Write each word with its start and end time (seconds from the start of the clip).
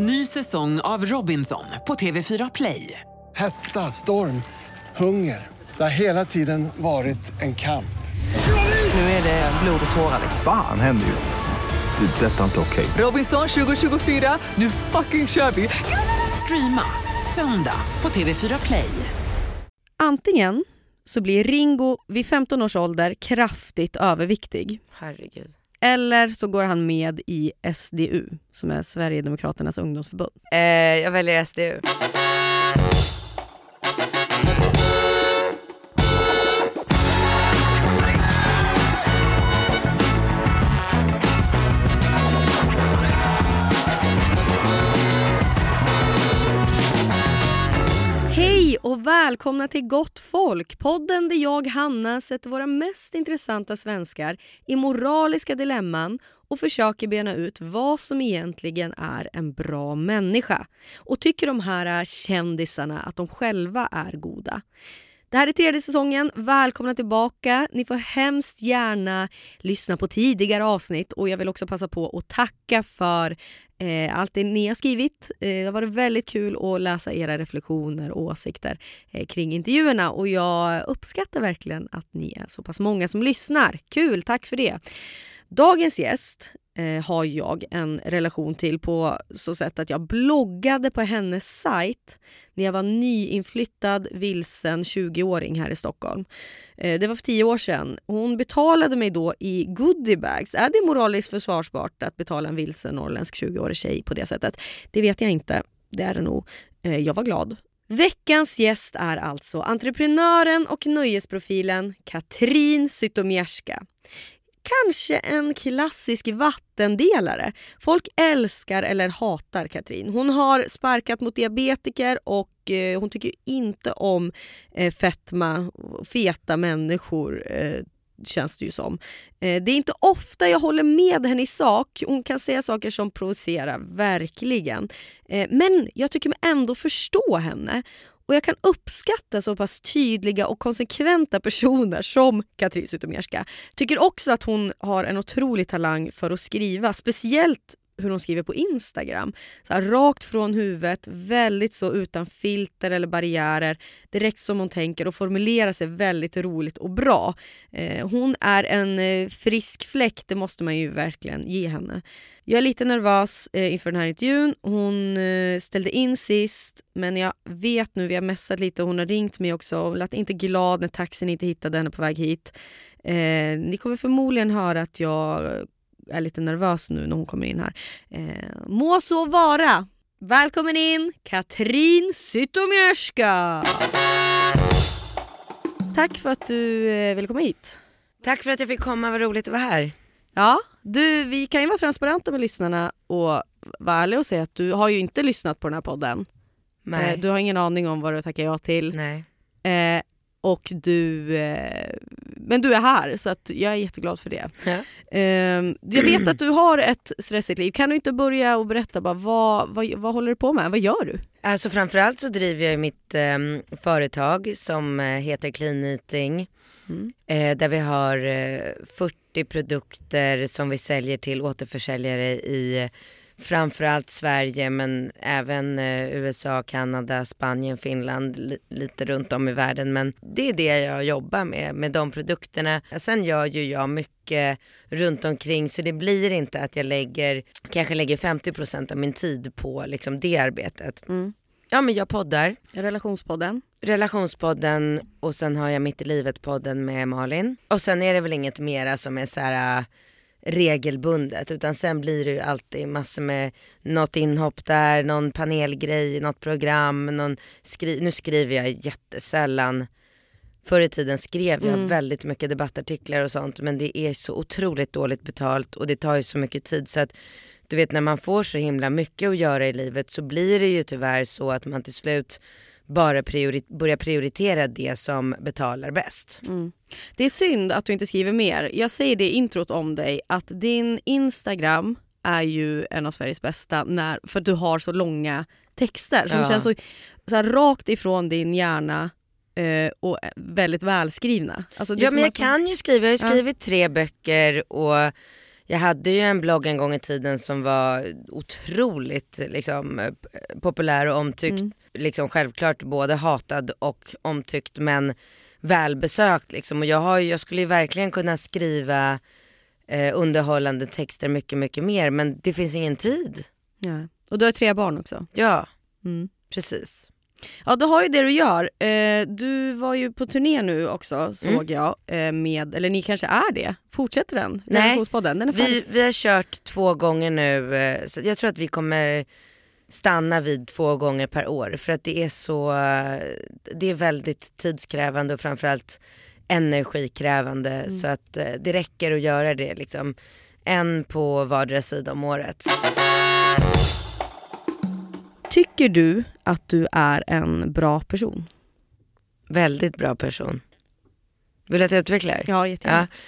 Ny 0.00 0.26
säsong 0.26 0.80
av 0.80 1.04
Robinson 1.06 1.64
på 1.86 1.94
TV4 1.94 2.50
Play. 2.54 3.00
Hetta, 3.36 3.80
storm, 3.80 4.42
hunger. 4.96 5.46
Det 5.76 5.82
har 5.82 5.90
hela 5.90 6.24
tiden 6.24 6.68
varit 6.76 7.42
en 7.42 7.54
kamp. 7.54 7.98
Nu 8.94 9.00
är 9.00 9.22
det 9.22 9.52
blod 9.62 9.80
och 9.90 9.96
tårar. 9.96 10.20
Fan 10.44 10.80
händer 10.80 11.06
just 11.06 11.28
nu. 11.28 12.06
Det. 12.06 12.26
är 12.26 12.30
Detta 12.30 12.40
är 12.40 12.44
inte 12.44 12.60
okej. 12.60 12.86
Robinson 13.04 13.48
2024, 13.48 14.38
nu 14.54 14.70
fucking 14.70 15.26
kör 15.26 15.50
vi! 15.50 15.68
Streama 16.44 16.84
söndag 17.34 17.80
på 18.00 18.08
TV4 18.08 18.66
Play. 18.66 18.90
Antingen 20.02 20.64
så 21.04 21.20
blir 21.20 21.44
Ringo 21.44 21.96
vid 22.08 22.26
15 22.26 22.62
års 22.62 22.76
ålder 22.76 23.14
kraftigt 23.14 23.96
överviktig. 23.96 24.80
Herregud. 24.92 25.57
Eller 25.80 26.28
så 26.28 26.46
går 26.46 26.62
han 26.62 26.86
med 26.86 27.20
i 27.26 27.52
SDU, 27.74 28.24
som 28.52 28.70
är 28.70 28.82
Sverigedemokraternas 28.82 29.78
ungdomsförbund. 29.78 30.30
Eh, 30.52 30.58
jag 30.98 31.10
väljer 31.10 31.44
SDU. 31.44 31.80
Hej 48.82 48.90
och 48.90 49.06
välkomna 49.06 49.68
till 49.68 49.82
Gott 49.82 50.18
folk, 50.18 50.78
podden 50.78 51.28
där 51.28 51.36
jag, 51.36 51.66
Hanna, 51.66 52.20
sätter 52.20 52.50
våra 52.50 52.66
mest 52.66 53.14
intressanta 53.14 53.76
svenskar 53.76 54.36
i 54.66 54.76
moraliska 54.76 55.54
dilemman 55.54 56.18
och 56.48 56.58
försöker 56.58 57.08
bena 57.08 57.34
ut 57.34 57.60
vad 57.60 58.00
som 58.00 58.20
egentligen 58.20 58.94
är 58.96 59.30
en 59.32 59.52
bra 59.52 59.94
människa. 59.94 60.66
Och 60.98 61.20
tycker 61.20 61.46
de 61.46 61.60
här 61.60 62.04
kändisarna 62.04 63.00
att 63.00 63.16
de 63.16 63.28
själva 63.28 63.88
är 63.92 64.12
goda? 64.12 64.62
Det 65.30 65.36
här 65.36 65.46
är 65.46 65.52
tredje 65.52 65.82
säsongen. 65.82 66.30
Välkomna 66.34 66.94
tillbaka. 66.94 67.68
Ni 67.72 67.84
får 67.84 67.94
hemskt 67.94 68.62
gärna 68.62 69.28
lyssna 69.58 69.96
på 69.96 70.08
tidigare 70.08 70.64
avsnitt 70.64 71.12
och 71.12 71.28
jag 71.28 71.36
vill 71.36 71.48
också 71.48 71.66
passa 71.66 71.88
på 71.88 72.18
att 72.18 72.28
tacka 72.28 72.82
för 72.82 73.36
eh, 73.78 74.18
allt 74.18 74.34
det 74.34 74.44
ni 74.44 74.66
har 74.66 74.74
skrivit. 74.74 75.30
Eh, 75.40 75.48
det 75.48 75.64
har 75.64 75.72
varit 75.72 75.88
väldigt 75.88 76.26
kul 76.26 76.56
att 76.60 76.80
läsa 76.80 77.12
era 77.12 77.38
reflektioner 77.38 78.10
och 78.10 78.22
åsikter 78.22 78.78
eh, 79.10 79.26
kring 79.26 79.52
intervjuerna 79.52 80.10
och 80.10 80.28
jag 80.28 80.88
uppskattar 80.88 81.40
verkligen 81.40 81.88
att 81.92 82.06
ni 82.10 82.32
är 82.36 82.46
så 82.48 82.62
pass 82.62 82.80
många 82.80 83.08
som 83.08 83.22
lyssnar. 83.22 83.78
Kul, 83.88 84.22
tack 84.22 84.46
för 84.46 84.56
det. 84.56 84.78
Dagens 85.48 85.98
gäst 85.98 86.52
eh, 86.78 87.04
har 87.04 87.24
jag 87.24 87.64
en 87.70 88.00
relation 88.04 88.54
till 88.54 88.78
på 88.78 89.18
så 89.34 89.54
sätt 89.54 89.78
att 89.78 89.90
jag 89.90 90.00
bloggade 90.00 90.90
på 90.90 91.00
hennes 91.00 91.60
sajt 91.60 92.18
när 92.54 92.64
jag 92.64 92.72
var 92.72 92.82
nyinflyttad 92.82 94.08
vilsen 94.10 94.82
20-åring 94.82 95.60
här 95.60 95.70
i 95.70 95.76
Stockholm. 95.76 96.24
Eh, 96.76 97.00
det 97.00 97.06
var 97.06 97.14
för 97.14 97.22
tio 97.22 97.44
år 97.44 97.58
sedan. 97.58 97.98
Hon 98.06 98.36
betalade 98.36 98.96
mig 98.96 99.10
då 99.10 99.34
i 99.40 99.64
goodiebags. 99.68 100.54
Är 100.54 100.70
det 100.70 100.86
moraliskt 100.86 101.30
försvarsbart 101.30 102.02
att 102.02 102.16
betala 102.16 102.48
en 102.48 102.56
vilsen 102.56 102.94
norrländsk 102.94 103.42
20-årig 103.42 103.76
tjej 103.76 104.02
på 104.02 104.14
det 104.14 104.26
sättet? 104.26 104.60
Det 104.90 105.02
vet 105.02 105.20
jag 105.20 105.30
inte. 105.30 105.62
Det 105.90 106.02
är 106.02 106.14
det 106.14 106.22
nog. 106.22 106.48
Eh, 106.82 106.98
jag 106.98 107.14
var 107.14 107.22
glad. 107.22 107.56
Veckans 107.90 108.58
gäst 108.58 108.94
är 108.98 109.16
alltså 109.16 109.60
entreprenören 109.60 110.66
och 110.66 110.86
nöjesprofilen 110.86 111.94
Katrin 112.04 112.88
Zytomierska 112.88 113.82
kanske 114.84 115.16
en 115.16 115.54
klassisk 115.54 116.28
vattendelare. 116.28 117.52
Folk 117.80 118.08
älskar 118.16 118.82
eller 118.82 119.08
hatar 119.08 119.66
Katrin. 119.66 120.08
Hon 120.08 120.30
har 120.30 120.64
sparkat 120.68 121.20
mot 121.20 121.34
diabetiker 121.34 122.18
och 122.24 122.70
eh, 122.70 123.00
hon 123.00 123.10
tycker 123.10 123.32
inte 123.44 123.92
om 123.92 124.32
eh, 124.74 124.92
fetma, 124.92 125.72
feta 126.04 126.56
människor 126.56 127.52
eh, 127.52 127.82
känns 128.24 128.58
det 128.58 128.64
ju 128.64 128.70
som. 128.70 128.98
Eh, 129.40 129.62
det 129.62 129.70
är 129.70 129.76
inte 129.76 129.92
ofta 130.00 130.48
jag 130.48 130.60
håller 130.60 130.82
med 130.82 131.26
henne 131.26 131.42
i 131.42 131.46
sak. 131.46 132.02
Hon 132.06 132.22
kan 132.22 132.40
säga 132.40 132.62
saker 132.62 132.90
som 132.90 133.10
provocerar, 133.10 133.78
verkligen. 133.78 134.88
Eh, 135.28 135.48
men 135.50 135.88
jag 135.94 136.10
tycker 136.10 136.28
mig 136.28 136.38
ändå 136.42 136.74
förstå 136.74 137.36
henne. 137.36 137.82
Och 138.28 138.34
jag 138.34 138.42
kan 138.42 138.54
uppskatta 138.60 139.42
så 139.42 139.56
pass 139.56 139.80
tydliga 139.80 140.46
och 140.46 140.58
konsekventa 140.58 141.40
personer 141.40 142.02
som 142.02 142.42
Katrin 142.56 142.88
Zytomierska. 142.88 143.44
Tycker 143.74 144.02
också 144.02 144.32
att 144.32 144.42
hon 144.42 144.72
har 144.78 145.04
en 145.04 145.16
otrolig 145.16 145.68
talang 145.68 146.12
för 146.12 146.30
att 146.30 146.40
skriva, 146.40 146.92
speciellt 146.92 147.74
hur 147.98 148.10
hon 148.10 148.20
skriver 148.20 148.42
på 148.42 148.54
Instagram. 148.54 149.32
Så 149.62 149.72
här, 149.72 149.82
rakt 149.82 150.24
från 150.24 150.54
huvudet, 150.54 151.06
väldigt 151.06 151.74
så 151.74 151.92
utan 151.92 152.26
filter 152.26 152.90
eller 152.90 153.06
barriärer. 153.06 153.78
Direkt 154.10 154.40
som 154.40 154.58
hon 154.58 154.68
tänker 154.68 155.08
och 155.08 155.14
formulerar 155.14 155.72
sig 155.72 155.86
väldigt 155.86 156.36
roligt 156.36 156.78
och 156.78 156.90
bra. 156.90 157.34
Eh, 157.72 158.08
hon 158.08 158.36
är 158.40 158.64
en 158.64 158.98
eh, 158.98 159.28
frisk 159.28 159.86
fläkt, 159.86 160.28
det 160.28 160.34
måste 160.34 160.64
man 160.64 160.76
ju 160.76 160.90
verkligen 160.90 161.46
ge 161.46 161.68
henne. 161.68 162.02
Jag 162.44 162.58
är 162.58 162.62
lite 162.62 162.84
nervös 162.84 163.48
eh, 163.52 163.72
inför 163.72 163.92
den 163.92 164.00
här 164.00 164.08
intervjun. 164.08 164.54
Hon 164.62 165.16
eh, 165.16 165.58
ställde 165.58 165.90
in 165.90 166.16
sist, 166.16 166.80
men 166.94 167.16
jag 167.16 167.32
vet 167.44 167.94
nu, 167.94 168.06
vi 168.06 168.14
har 168.14 168.22
messat 168.22 168.60
lite 168.60 168.82
och 168.82 168.88
hon 168.88 168.98
har 168.98 169.06
ringt 169.06 169.38
mig 169.38 169.52
också. 169.52 169.76
Hon 169.76 169.98
lät 169.98 170.12
inte 170.12 170.32
glad 170.32 170.80
när 170.80 170.88
taxin 170.88 171.28
inte 171.28 171.46
hittade 171.46 171.78
henne 171.78 171.90
på 171.90 172.02
väg 172.02 172.18
hit. 172.18 172.58
Eh, 173.04 173.58
ni 173.58 173.76
kommer 173.80 173.96
förmodligen 173.96 174.50
höra 174.50 174.82
att 174.82 175.00
jag 175.00 175.50
är 176.10 176.20
lite 176.20 176.40
nervös 176.40 176.90
nu 176.90 177.06
när 177.06 177.16
hon 177.16 177.26
kommer 177.26 177.46
in 177.46 177.60
här. 177.60 177.72
Eh, 178.10 178.66
må 178.66 179.00
så 179.00 179.26
vara! 179.26 179.86
Välkommen 180.20 180.76
in 180.76 181.12
Katrin 181.22 182.10
Zytomierska! 182.14 183.64
Tack 185.94 186.18
för 186.18 186.30
att 186.30 186.46
du 186.46 186.88
eh, 186.90 187.14
ville 187.14 187.26
komma 187.26 187.40
hit. 187.40 187.78
Tack 188.24 188.42
för 188.42 188.50
att 188.50 188.60
jag 188.60 188.68
fick 188.68 188.80
komma, 188.80 189.10
vad 189.10 189.20
roligt 189.20 189.48
att 189.48 189.52
vara 189.52 189.62
här. 189.62 189.90
Ja, 190.34 190.58
du, 190.82 191.24
vi 191.24 191.46
kan 191.46 191.60
ju 191.60 191.66
vara 191.66 191.78
transparenta 191.78 192.30
med 192.30 192.40
lyssnarna 192.40 192.92
och 193.06 193.42
vara 193.78 193.96
ärliga 193.96 194.20
och 194.20 194.26
säga 194.26 194.42
att 194.42 194.54
du 194.54 194.72
har 194.72 194.88
ju 194.88 194.98
inte 194.98 195.22
lyssnat 195.22 195.60
på 195.60 195.68
den 195.68 195.74
här 195.74 195.80
podden. 195.80 196.26
Nej. 196.82 197.14
Eh, 197.14 197.20
du 197.20 197.28
har 197.28 197.38
ingen 197.38 197.56
aning 197.56 197.88
om 197.88 198.00
vad 198.00 198.14
du 198.14 198.22
tackar 198.22 198.44
ja 198.44 198.58
till. 198.58 198.96
Nej. 198.96 199.24
Eh, 199.96 200.02
och 200.40 200.72
du, 200.74 201.36
eh, 201.36 201.96
men 202.48 202.60
du 202.60 202.74
är 202.74 202.80
här 202.80 203.16
så 203.16 203.30
att 203.30 203.50
jag 203.54 203.72
är 203.72 203.76
jätteglad 203.76 204.20
för 204.20 204.30
det. 204.30 204.50
Ja. 204.64 204.78
Eh, 205.18 205.74
jag 205.80 206.02
vet 206.02 206.28
att 206.28 206.38
du 206.38 206.48
har 206.48 206.78
ett 206.78 207.12
stressigt 207.18 207.58
liv. 207.58 207.72
Kan 207.72 207.88
du 207.88 207.94
inte 207.94 208.12
börja 208.12 208.56
och 208.56 208.66
berätta 208.66 209.00
bara, 209.00 209.14
vad, 209.14 209.68
vad, 209.68 209.94
vad 209.96 210.14
håller 210.14 210.28
du 210.28 210.36
på 210.36 210.52
med? 210.52 210.70
Vad 210.70 210.80
gör 210.80 211.04
du? 211.04 211.18
Alltså 211.42 211.70
framförallt 211.70 212.20
så 212.20 212.28
driver 212.28 212.64
jag 212.64 212.80
mitt 212.80 213.14
eh, 213.14 213.76
företag 213.76 214.52
som 214.54 215.00
eh, 215.00 215.06
heter 215.06 215.50
Clean 215.50 215.84
Eating. 215.84 216.48
Mm. 216.88 217.12
Eh, 217.26 217.56
där 217.56 217.68
vi 217.68 217.78
har 217.78 218.26
eh, 218.26 218.60
40 218.96 219.44
produkter 219.44 220.46
som 220.46 220.68
vi 220.68 220.78
säljer 220.78 221.16
till 221.16 221.42
återförsäljare 221.42 222.32
i 222.32 222.90
framförallt 223.38 224.10
Sverige 224.10 224.70
men 224.70 225.10
även 225.20 225.78
eh, 225.78 226.16
USA, 226.16 226.62
Kanada, 226.62 227.24
Spanien, 227.24 227.76
Finland, 227.78 228.38
li- 228.38 228.58
lite 228.68 229.04
runt 229.04 229.32
om 229.32 229.48
i 229.48 229.52
världen. 229.52 229.92
Men 229.92 230.12
det 230.34 230.48
är 230.48 230.52
det 230.52 230.78
jag 230.80 231.04
jobbar 231.04 231.44
med, 231.44 231.74
med 231.74 231.92
de 231.92 232.10
produkterna. 232.10 232.82
Sen 232.96 233.24
gör 233.24 233.46
ju 233.46 233.64
jag 233.64 233.88
mycket 233.88 234.58
runt 234.88 235.24
omkring 235.24 235.68
så 235.68 235.82
det 235.82 235.92
blir 235.92 236.30
inte 236.30 236.60
att 236.60 236.76
jag 236.76 236.86
lägger, 236.86 237.42
kanske 237.70 237.94
lägger 237.94 238.16
50% 238.16 238.92
av 238.92 238.98
min 238.98 239.12
tid 239.12 239.52
på 239.56 239.84
liksom 239.86 240.20
det 240.20 240.36
arbetet. 240.38 241.08
Mm. 241.08 241.32
Ja 241.70 241.80
men 241.80 241.94
jag 241.94 242.08
poddar, 242.08 242.56
Relationspodden. 242.72 243.62
relationspodden 243.80 245.00
och 245.20 245.34
sen 245.34 245.56
har 245.56 245.68
jag 245.68 245.82
Mitt 245.82 246.02
i 246.02 246.04
livet-podden 246.04 246.84
med 246.84 247.08
Malin. 247.08 247.56
Och 247.68 247.80
sen 247.82 248.02
är 248.02 248.14
det 248.14 248.20
väl 248.20 248.32
inget 248.32 248.58
mera 248.58 248.96
som 248.96 249.18
är 249.18 249.26
så 249.26 249.40
här 249.40 249.84
regelbundet 250.48 251.50
utan 251.50 251.74
sen 251.74 252.00
blir 252.00 252.24
det 252.24 252.30
ju 252.30 252.40
alltid 252.40 252.88
massor 252.88 253.22
med 253.22 253.52
något 253.82 254.16
inhopp 254.16 254.64
där, 254.64 255.02
någon 255.02 255.30
panelgrej, 255.32 256.20
något 256.20 256.40
program, 256.40 257.06
någon 257.06 257.36
skri- 257.62 258.00
nu 258.00 258.10
skriver 258.10 258.56
jag 258.56 258.68
jättesällan. 258.70 259.86
Förr 260.66 260.80
i 260.80 260.88
tiden 260.88 261.18
skrev 261.18 261.64
jag 261.64 261.74
Mm. 261.74 261.88
väldigt 261.88 262.24
mycket 262.24 262.50
debattartiklar 262.50 263.22
och 263.24 263.32
sånt 263.32 263.60
men 263.60 263.78
det 263.78 263.98
är 263.98 264.12
så 264.12 264.34
otroligt 264.34 264.92
dåligt 264.92 265.22
betalt 265.22 265.76
och 265.76 265.86
det 265.86 265.96
tar 265.96 266.16
ju 266.16 266.22
så 266.22 266.38
mycket 266.38 266.64
tid 266.64 266.88
så 266.88 267.00
att 267.00 267.16
du 267.66 267.76
vet 267.76 267.92
när 267.92 268.00
man 268.00 268.18
får 268.18 268.42
så 268.42 268.58
himla 268.58 268.90
mycket 268.90 269.28
att 269.28 269.36
göra 269.36 269.66
i 269.68 269.72
livet 269.72 270.10
så 270.10 270.22
blir 270.22 270.60
det 270.60 270.68
ju 270.68 270.82
tyvärr 270.82 271.24
så 271.24 271.50
att 271.50 271.66
man 271.66 271.82
till 271.82 271.94
slut 271.94 272.40
bara 272.88 273.22
priori- 273.22 273.78
börjar 273.78 273.96
prioritera 273.96 274.66
det 274.68 274.98
som 274.98 275.34
betalar 275.40 275.90
bäst. 275.90 276.40
Mm. 276.46 276.72
Det 277.16 277.24
är 277.24 277.30
synd 277.30 277.72
att 277.72 277.84
du 277.84 277.92
inte 277.92 278.06
skriver 278.06 278.32
mer. 278.32 278.70
Jag 278.74 278.90
säger 278.90 279.16
det 279.16 279.24
i 279.24 279.32
introt 279.32 279.70
om 279.70 279.94
dig 279.94 280.20
att 280.26 280.44
din 280.48 281.00
Instagram 281.04 281.96
är 282.24 282.42
ju 282.42 282.86
en 282.90 283.06
av 283.06 283.10
Sveriges 283.10 283.42
bästa 283.42 283.84
när, 283.84 284.20
för 284.24 284.38
att 284.38 284.44
du 284.44 284.52
har 284.52 284.78
så 284.78 284.92
långa 284.92 285.44
texter 285.78 286.28
som 286.28 286.38
Ja. 286.40 286.48
känns 286.48 286.64
så, 286.64 286.74
så 287.30 287.42
rakt 287.42 287.88
ifrån 287.88 288.28
din 288.28 288.54
hjärna 288.54 289.10
eh, 289.54 289.90
och 290.00 290.18
väldigt 290.36 290.82
välskrivna. 290.82 291.64
Alltså, 291.76 291.94
Ja 291.98 292.10
men 292.10 292.22
jag 292.22 292.34
kan 292.34 292.66
ju 292.66 292.76
skriva, 292.76 293.06
jag 293.06 293.10
har 293.10 293.18
ju 293.18 293.26
Ja. 293.26 293.28
skrivit 293.28 293.60
tre 293.60 293.88
böcker 293.88 294.72
och 294.72 295.12
Jag 295.70 295.78
hade 295.78 296.10
ju 296.10 296.20
en 296.20 296.40
blogg 296.40 296.66
en 296.66 296.76
gång 296.76 296.94
i 296.94 296.98
tiden 297.00 297.38
som 297.38 297.62
var 297.62 298.06
otroligt 298.28 299.38
liksom, 299.48 300.00
populär 300.62 301.06
och 301.06 301.16
omtyckt. 301.16 301.60
Mm. 301.60 301.72
Liksom, 301.94 302.28
självklart 302.28 302.82
både 302.82 303.14
hatad 303.14 303.70
och 303.78 304.14
omtyckt 304.22 304.78
men 304.78 305.14
välbesökt. 305.60 306.52
Liksom. 306.52 306.78
Och 306.78 306.86
jag, 306.86 306.98
har, 307.00 307.18
jag 307.18 307.40
skulle 307.40 307.60
ju 307.60 307.66
verkligen 307.66 308.10
kunna 308.10 308.36
skriva 308.36 309.18
eh, 309.88 310.12
underhållande 310.14 310.86
texter 310.86 311.28
mycket, 311.28 311.58
mycket 311.58 311.84
mer 311.84 312.10
men 312.10 312.40
det 312.42 312.52
finns 312.52 312.74
ingen 312.74 312.96
tid. 312.96 313.44
Ja. 313.78 314.08
Och 314.30 314.38
du 314.38 314.44
har 314.44 314.52
tre 314.52 314.74
barn 314.74 314.98
också. 314.98 315.26
Ja, 315.32 315.66
Mm. 316.04 316.28
precis. 316.54 317.10
Ja, 317.66 317.76
du 317.76 317.84
har 317.84 318.02
ju 318.02 318.08
det 318.08 318.20
du 318.22 318.30
gör. 318.30 318.70
Eh, 318.78 319.26
du 319.26 319.72
var 319.72 319.94
ju 319.94 320.12
på 320.12 320.26
turné 320.26 320.62
nu 320.62 320.88
också 320.88 321.34
såg 321.34 321.52
Mm. 321.52 321.66
jag. 321.72 321.96
Eh, 322.06 322.32
med, 322.32 322.74
eller 322.74 322.90
ni 322.90 323.02
kanske 323.02 323.26
är 323.26 323.52
det? 323.52 323.74
Fortsätter 323.92 324.36
den? 324.36 324.62
Nej? 324.66 324.82
Den 325.38 325.48
är. 325.48 325.52
Vi, 325.52 325.84
vi 325.90 326.02
har 326.04 326.12
kört 326.12 326.64
två 326.64 326.94
gånger 326.94 327.30
nu 327.30 327.76
eh, 327.76 328.06
så 328.06 328.20
jag 328.24 328.38
tror 328.38 328.50
att 328.50 328.58
vi 328.58 328.68
kommer 328.68 329.24
stanna 329.88 330.40
vid 330.40 330.66
två 330.68 330.96
gånger 330.96 331.26
per 331.26 331.46
år 331.48 331.74
för 331.78 331.92
att 331.92 332.04
det 332.04 332.22
är 332.24 332.28
så, 332.28 332.70
det 333.74 333.90
är 333.90 333.94
väldigt 333.94 334.56
tidskrävande 334.56 335.34
och 335.34 335.40
framförallt 335.40 336.00
energikrävande 336.48 337.90
så 337.90 338.06
att 338.06 338.32
det 338.60 338.72
räcker 338.72 339.12
att 339.12 339.20
göra 339.20 339.54
det 339.54 339.74
liksom 339.74 340.14
en 340.64 341.04
på 341.04 341.44
vardera 341.44 341.82
sida 341.82 342.12
om 342.12 342.24
året. 342.24 342.64
Tycker 345.50 345.88
du 345.88 346.24
att 346.42 346.68
du 346.68 346.86
är 346.92 347.24
en 347.26 347.72
bra 347.72 348.00
person? 348.00 348.48
Väldigt 349.48 349.96
bra 349.96 350.14
person. 350.14 350.60
Vill 351.68 351.78
du 351.78 351.84
att 351.84 351.90
jag 351.90 352.00
utvecklar? 352.00 352.42
Ja, 352.46 352.68
jättegärna. 352.68 353.08
Ja. 353.10 353.18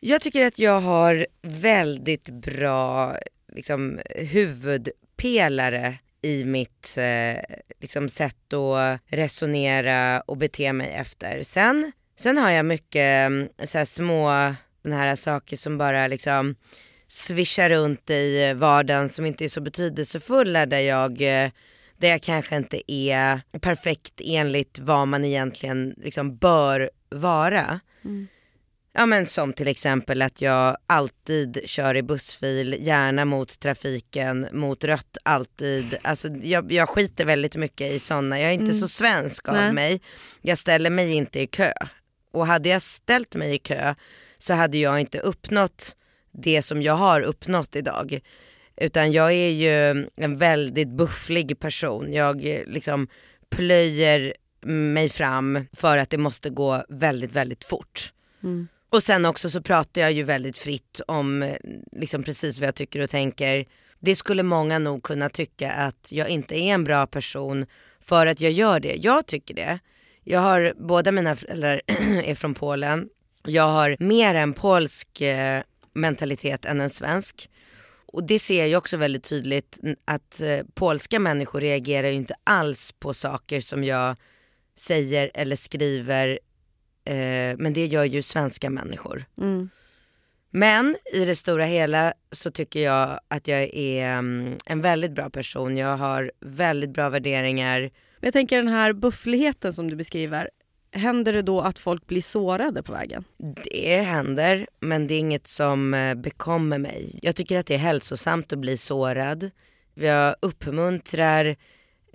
Jag 0.00 0.20
tycker 0.20 0.46
att 0.46 0.58
jag 0.58 0.80
har 0.80 1.26
väldigt 1.42 2.30
bra 2.30 3.16
liksom, 3.52 4.00
huvudpelare 4.16 5.98
i 6.22 6.44
mitt 6.44 6.98
eh, 6.98 7.56
liksom, 7.80 8.08
sätt 8.08 8.52
att 8.52 9.00
resonera 9.06 10.20
och 10.20 10.36
bete 10.36 10.72
mig 10.72 10.92
efter. 10.92 11.42
Sen, 11.42 11.92
sen 12.16 12.36
har 12.36 12.50
jag 12.50 12.66
mycket 12.66 13.26
mm, 13.26 13.48
så 13.64 13.78
här, 13.78 13.84
små 13.84 14.54
såna 14.82 14.96
här 14.96 15.16
saker 15.16 15.56
som 15.56 15.78
bara 15.78 16.06
liksom 16.06 16.56
svischar 17.08 17.68
runt 17.68 18.10
i 18.10 18.52
vardagen 18.52 19.08
som 19.08 19.26
inte 19.26 19.44
är 19.44 19.48
så 19.48 19.60
betydelsefulla 19.60 20.66
där 20.66 20.80
jag 20.80 21.22
eh, 21.22 21.50
där 21.98 22.08
jag 22.08 22.22
kanske 22.22 22.56
inte 22.56 22.92
är 22.92 23.40
perfekt 23.60 24.20
enligt 24.24 24.78
vad 24.78 25.08
man 25.08 25.24
egentligen 25.24 25.94
liksom 25.96 26.36
bör 26.36 26.90
vara. 27.08 27.80
Ja 28.92 29.06
men 29.06 29.26
som 29.26 29.52
till 29.52 29.68
exempel 29.68 30.22
att 30.22 30.42
jag 30.42 30.76
alltid 30.86 31.60
kör 31.64 31.94
i 31.94 32.02
bussfil, 32.02 32.76
gärna 32.80 33.24
mot 33.24 33.60
trafiken, 33.60 34.48
mot 34.52 34.84
rött 34.84 35.18
alltid. 35.22 35.96
Alltså 36.02 36.28
jag, 36.28 36.72
jag 36.72 36.88
skiter 36.88 37.24
väldigt 37.24 37.56
mycket 37.56 37.92
i 37.92 37.98
sådana, 37.98 38.40
jag 38.40 38.50
är 38.50 38.54
inte 38.54 38.72
så 38.72 38.88
svensk 38.88 39.48
av 39.48 39.54
Nej. 39.54 39.72
mig. 39.72 40.00
Jag 40.42 40.58
ställer 40.58 40.90
mig 40.90 41.12
inte 41.12 41.40
i 41.40 41.46
kö. 41.46 41.72
Och 42.32 42.46
hade 42.46 42.68
jag 42.68 42.82
ställt 42.82 43.34
mig 43.34 43.54
i 43.54 43.58
kö 43.58 43.94
så 44.38 44.54
hade 44.54 44.78
jag 44.78 45.00
inte 45.00 45.18
uppnått 45.18 45.96
det 46.42 46.62
som 46.62 46.82
jag 46.82 46.94
har 46.94 47.20
uppnått 47.20 47.76
idag. 47.76 48.20
Utan 48.76 49.12
jag 49.12 49.32
är 49.32 49.50
ju 49.50 50.06
en 50.16 50.38
väldigt 50.38 50.88
bufflig 50.88 51.58
person. 51.58 52.12
Jag 52.12 52.46
eh, 52.46 52.64
liksom 52.66 53.08
plöjer 53.50 54.34
mig 54.66 55.08
fram 55.08 55.66
för 55.72 55.96
att 55.96 56.10
det 56.10 56.18
måste 56.18 56.50
gå 56.50 56.84
väldigt, 56.88 57.32
väldigt 57.32 57.64
fort. 57.64 58.12
Och 58.90 59.02
sen 59.02 59.24
också 59.24 59.50
så 59.50 59.62
pratar 59.62 60.00
jag 60.00 60.12
ju 60.12 60.22
väldigt 60.22 60.58
fritt 60.58 61.00
om 61.08 61.42
eh, 61.42 61.56
liksom 61.92 62.22
precis 62.22 62.60
vad 62.60 62.66
jag 62.66 62.74
tycker 62.74 63.00
och 63.00 63.10
tänker. 63.10 63.66
Det 64.00 64.14
skulle 64.14 64.42
många 64.42 64.78
nog 64.78 65.02
kunna 65.02 65.28
tycka 65.28 65.72
att 65.72 66.08
jag 66.12 66.28
inte 66.28 66.58
är 66.58 66.74
en 66.74 66.84
bra 66.84 67.06
person 67.06 67.66
för 68.00 68.26
att 68.26 68.40
jag 68.40 68.52
gör 68.52 68.80
det. 68.80 68.94
Jag 68.94 69.26
tycker 69.26 69.54
det. 69.54 69.78
Jag 70.24 70.40
har, 70.40 70.74
båda 70.76 71.12
mina 71.12 71.36
föräldrar 71.36 71.80
är 72.24 72.34
från 72.34 72.54
Polen. 72.54 73.08
Jag 73.44 73.68
har 73.68 73.96
mer 73.98 74.34
en 74.34 74.52
polsk 74.52 75.20
eh, 75.20 75.62
mentalitet 75.96 76.64
än 76.64 76.80
en 76.80 76.90
svensk. 76.90 77.50
Och 78.06 78.24
det 78.24 78.38
ser 78.38 78.66
jag 78.66 78.78
också 78.78 78.96
väldigt 78.96 79.24
tydligt 79.24 79.78
att 80.04 80.40
eh, 80.40 80.58
polska 80.74 81.18
människor 81.18 81.60
reagerar 81.60 82.08
ju 82.08 82.14
inte 82.14 82.34
alls 82.44 82.92
på 82.92 83.14
saker 83.14 83.60
som 83.60 83.84
jag 83.84 84.16
säger 84.78 85.30
eller 85.34 85.56
skriver. 85.56 86.38
Eh, 87.04 87.56
men 87.58 87.72
det 87.72 87.86
gör 87.86 88.04
ju 88.04 88.22
svenska 88.22 88.70
människor. 88.70 89.24
Mm. 89.38 89.70
Men 90.50 90.96
i 91.12 91.24
det 91.24 91.36
stora 91.36 91.64
hela 91.64 92.12
så 92.32 92.50
tycker 92.50 92.80
jag 92.80 93.20
att 93.28 93.48
jag 93.48 93.60
är 93.74 94.18
mm, 94.18 94.56
en 94.66 94.82
väldigt 94.82 95.12
bra 95.12 95.30
person. 95.30 95.76
Jag 95.76 95.96
har 95.96 96.32
väldigt 96.40 96.90
bra 96.90 97.08
värderingar. 97.08 97.90
Jag 98.20 98.32
tänker 98.32 98.56
den 98.56 98.68
här 98.68 98.92
buffligheten 98.92 99.72
som 99.72 99.90
du 99.90 99.96
beskriver. 99.96 100.50
Händer 100.92 101.32
det 101.32 101.42
då 101.42 101.60
att 101.60 101.78
folk 101.78 102.06
blir 102.06 102.20
sårade 102.20 102.82
på 102.82 102.92
vägen? 102.92 103.24
Det 103.64 104.00
händer, 104.00 104.66
men 104.80 105.06
det 105.06 105.14
är 105.14 105.18
inget 105.18 105.46
som 105.46 105.94
eh, 105.94 106.14
bekommer 106.14 106.78
mig. 106.78 107.18
Jag 107.22 107.36
tycker 107.36 107.58
att 107.58 107.66
det 107.66 107.74
är 107.74 107.78
hälsosamt 107.78 108.52
att 108.52 108.58
bli 108.58 108.76
sårad. 108.76 109.50
Jag 109.94 110.36
uppmuntrar 110.42 111.56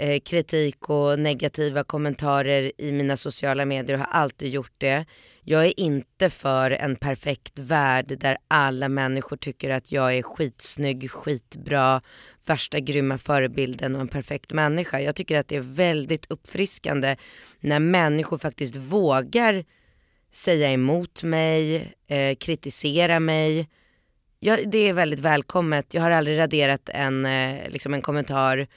eh, 0.02 0.20
kritik 0.20 0.90
och 0.90 1.20
negativa 1.20 1.84
kommentarer 1.84 2.72
i 2.78 2.92
mina 2.92 3.18
sociala 3.18 3.66
medier 3.66 3.94
och 3.94 4.00
har 4.00 4.22
alltid 4.22 4.50
gjort 4.50 4.74
det. 4.78 5.06
Jag 5.44 5.66
är 5.66 5.80
inte 5.80 6.30
för 6.30 6.72
en 6.72 6.96
perfekt 6.96 7.60
värld 7.60 8.18
där 8.20 8.38
alla 8.48 8.90
människor 8.90 9.38
tycker 9.38 9.70
att 9.70 9.92
jag 9.92 10.16
är 10.16 10.22
skitsnygg, 10.22 11.12
skitbra, 11.12 12.02
värsta 12.48 12.80
grymma 12.80 13.18
förebilden 13.18 13.96
och 13.96 14.02
en 14.02 14.08
perfekt 14.08 14.54
människa. 14.54 15.00
Jag 15.00 15.16
tycker 15.16 15.38
att 15.38 15.48
det 15.48 15.56
är 15.56 15.62
väldigt 15.62 16.32
uppfriskande 16.32 17.16
när 17.60 17.80
människor 17.80 18.38
faktiskt 18.38 18.76
vågar 18.76 19.66
säga 20.32 20.72
emot 20.72 21.24
mig, 21.24 21.94
eh, 22.08 22.36
kritisera 22.36 23.20
mig. 23.20 23.70
Ja, 24.40 24.58
det 24.66 24.78
är 24.78 24.94
väldigt 24.94 25.20
välkommet. 25.20 25.94
Jag 25.94 26.02
har 26.02 26.12
aldrig 26.12 26.40
raderat 26.40 26.90
en, 26.94 27.26
eh, 27.26 27.70
liksom 27.70 27.94
en 27.94 28.02
kommentar. 28.02 28.68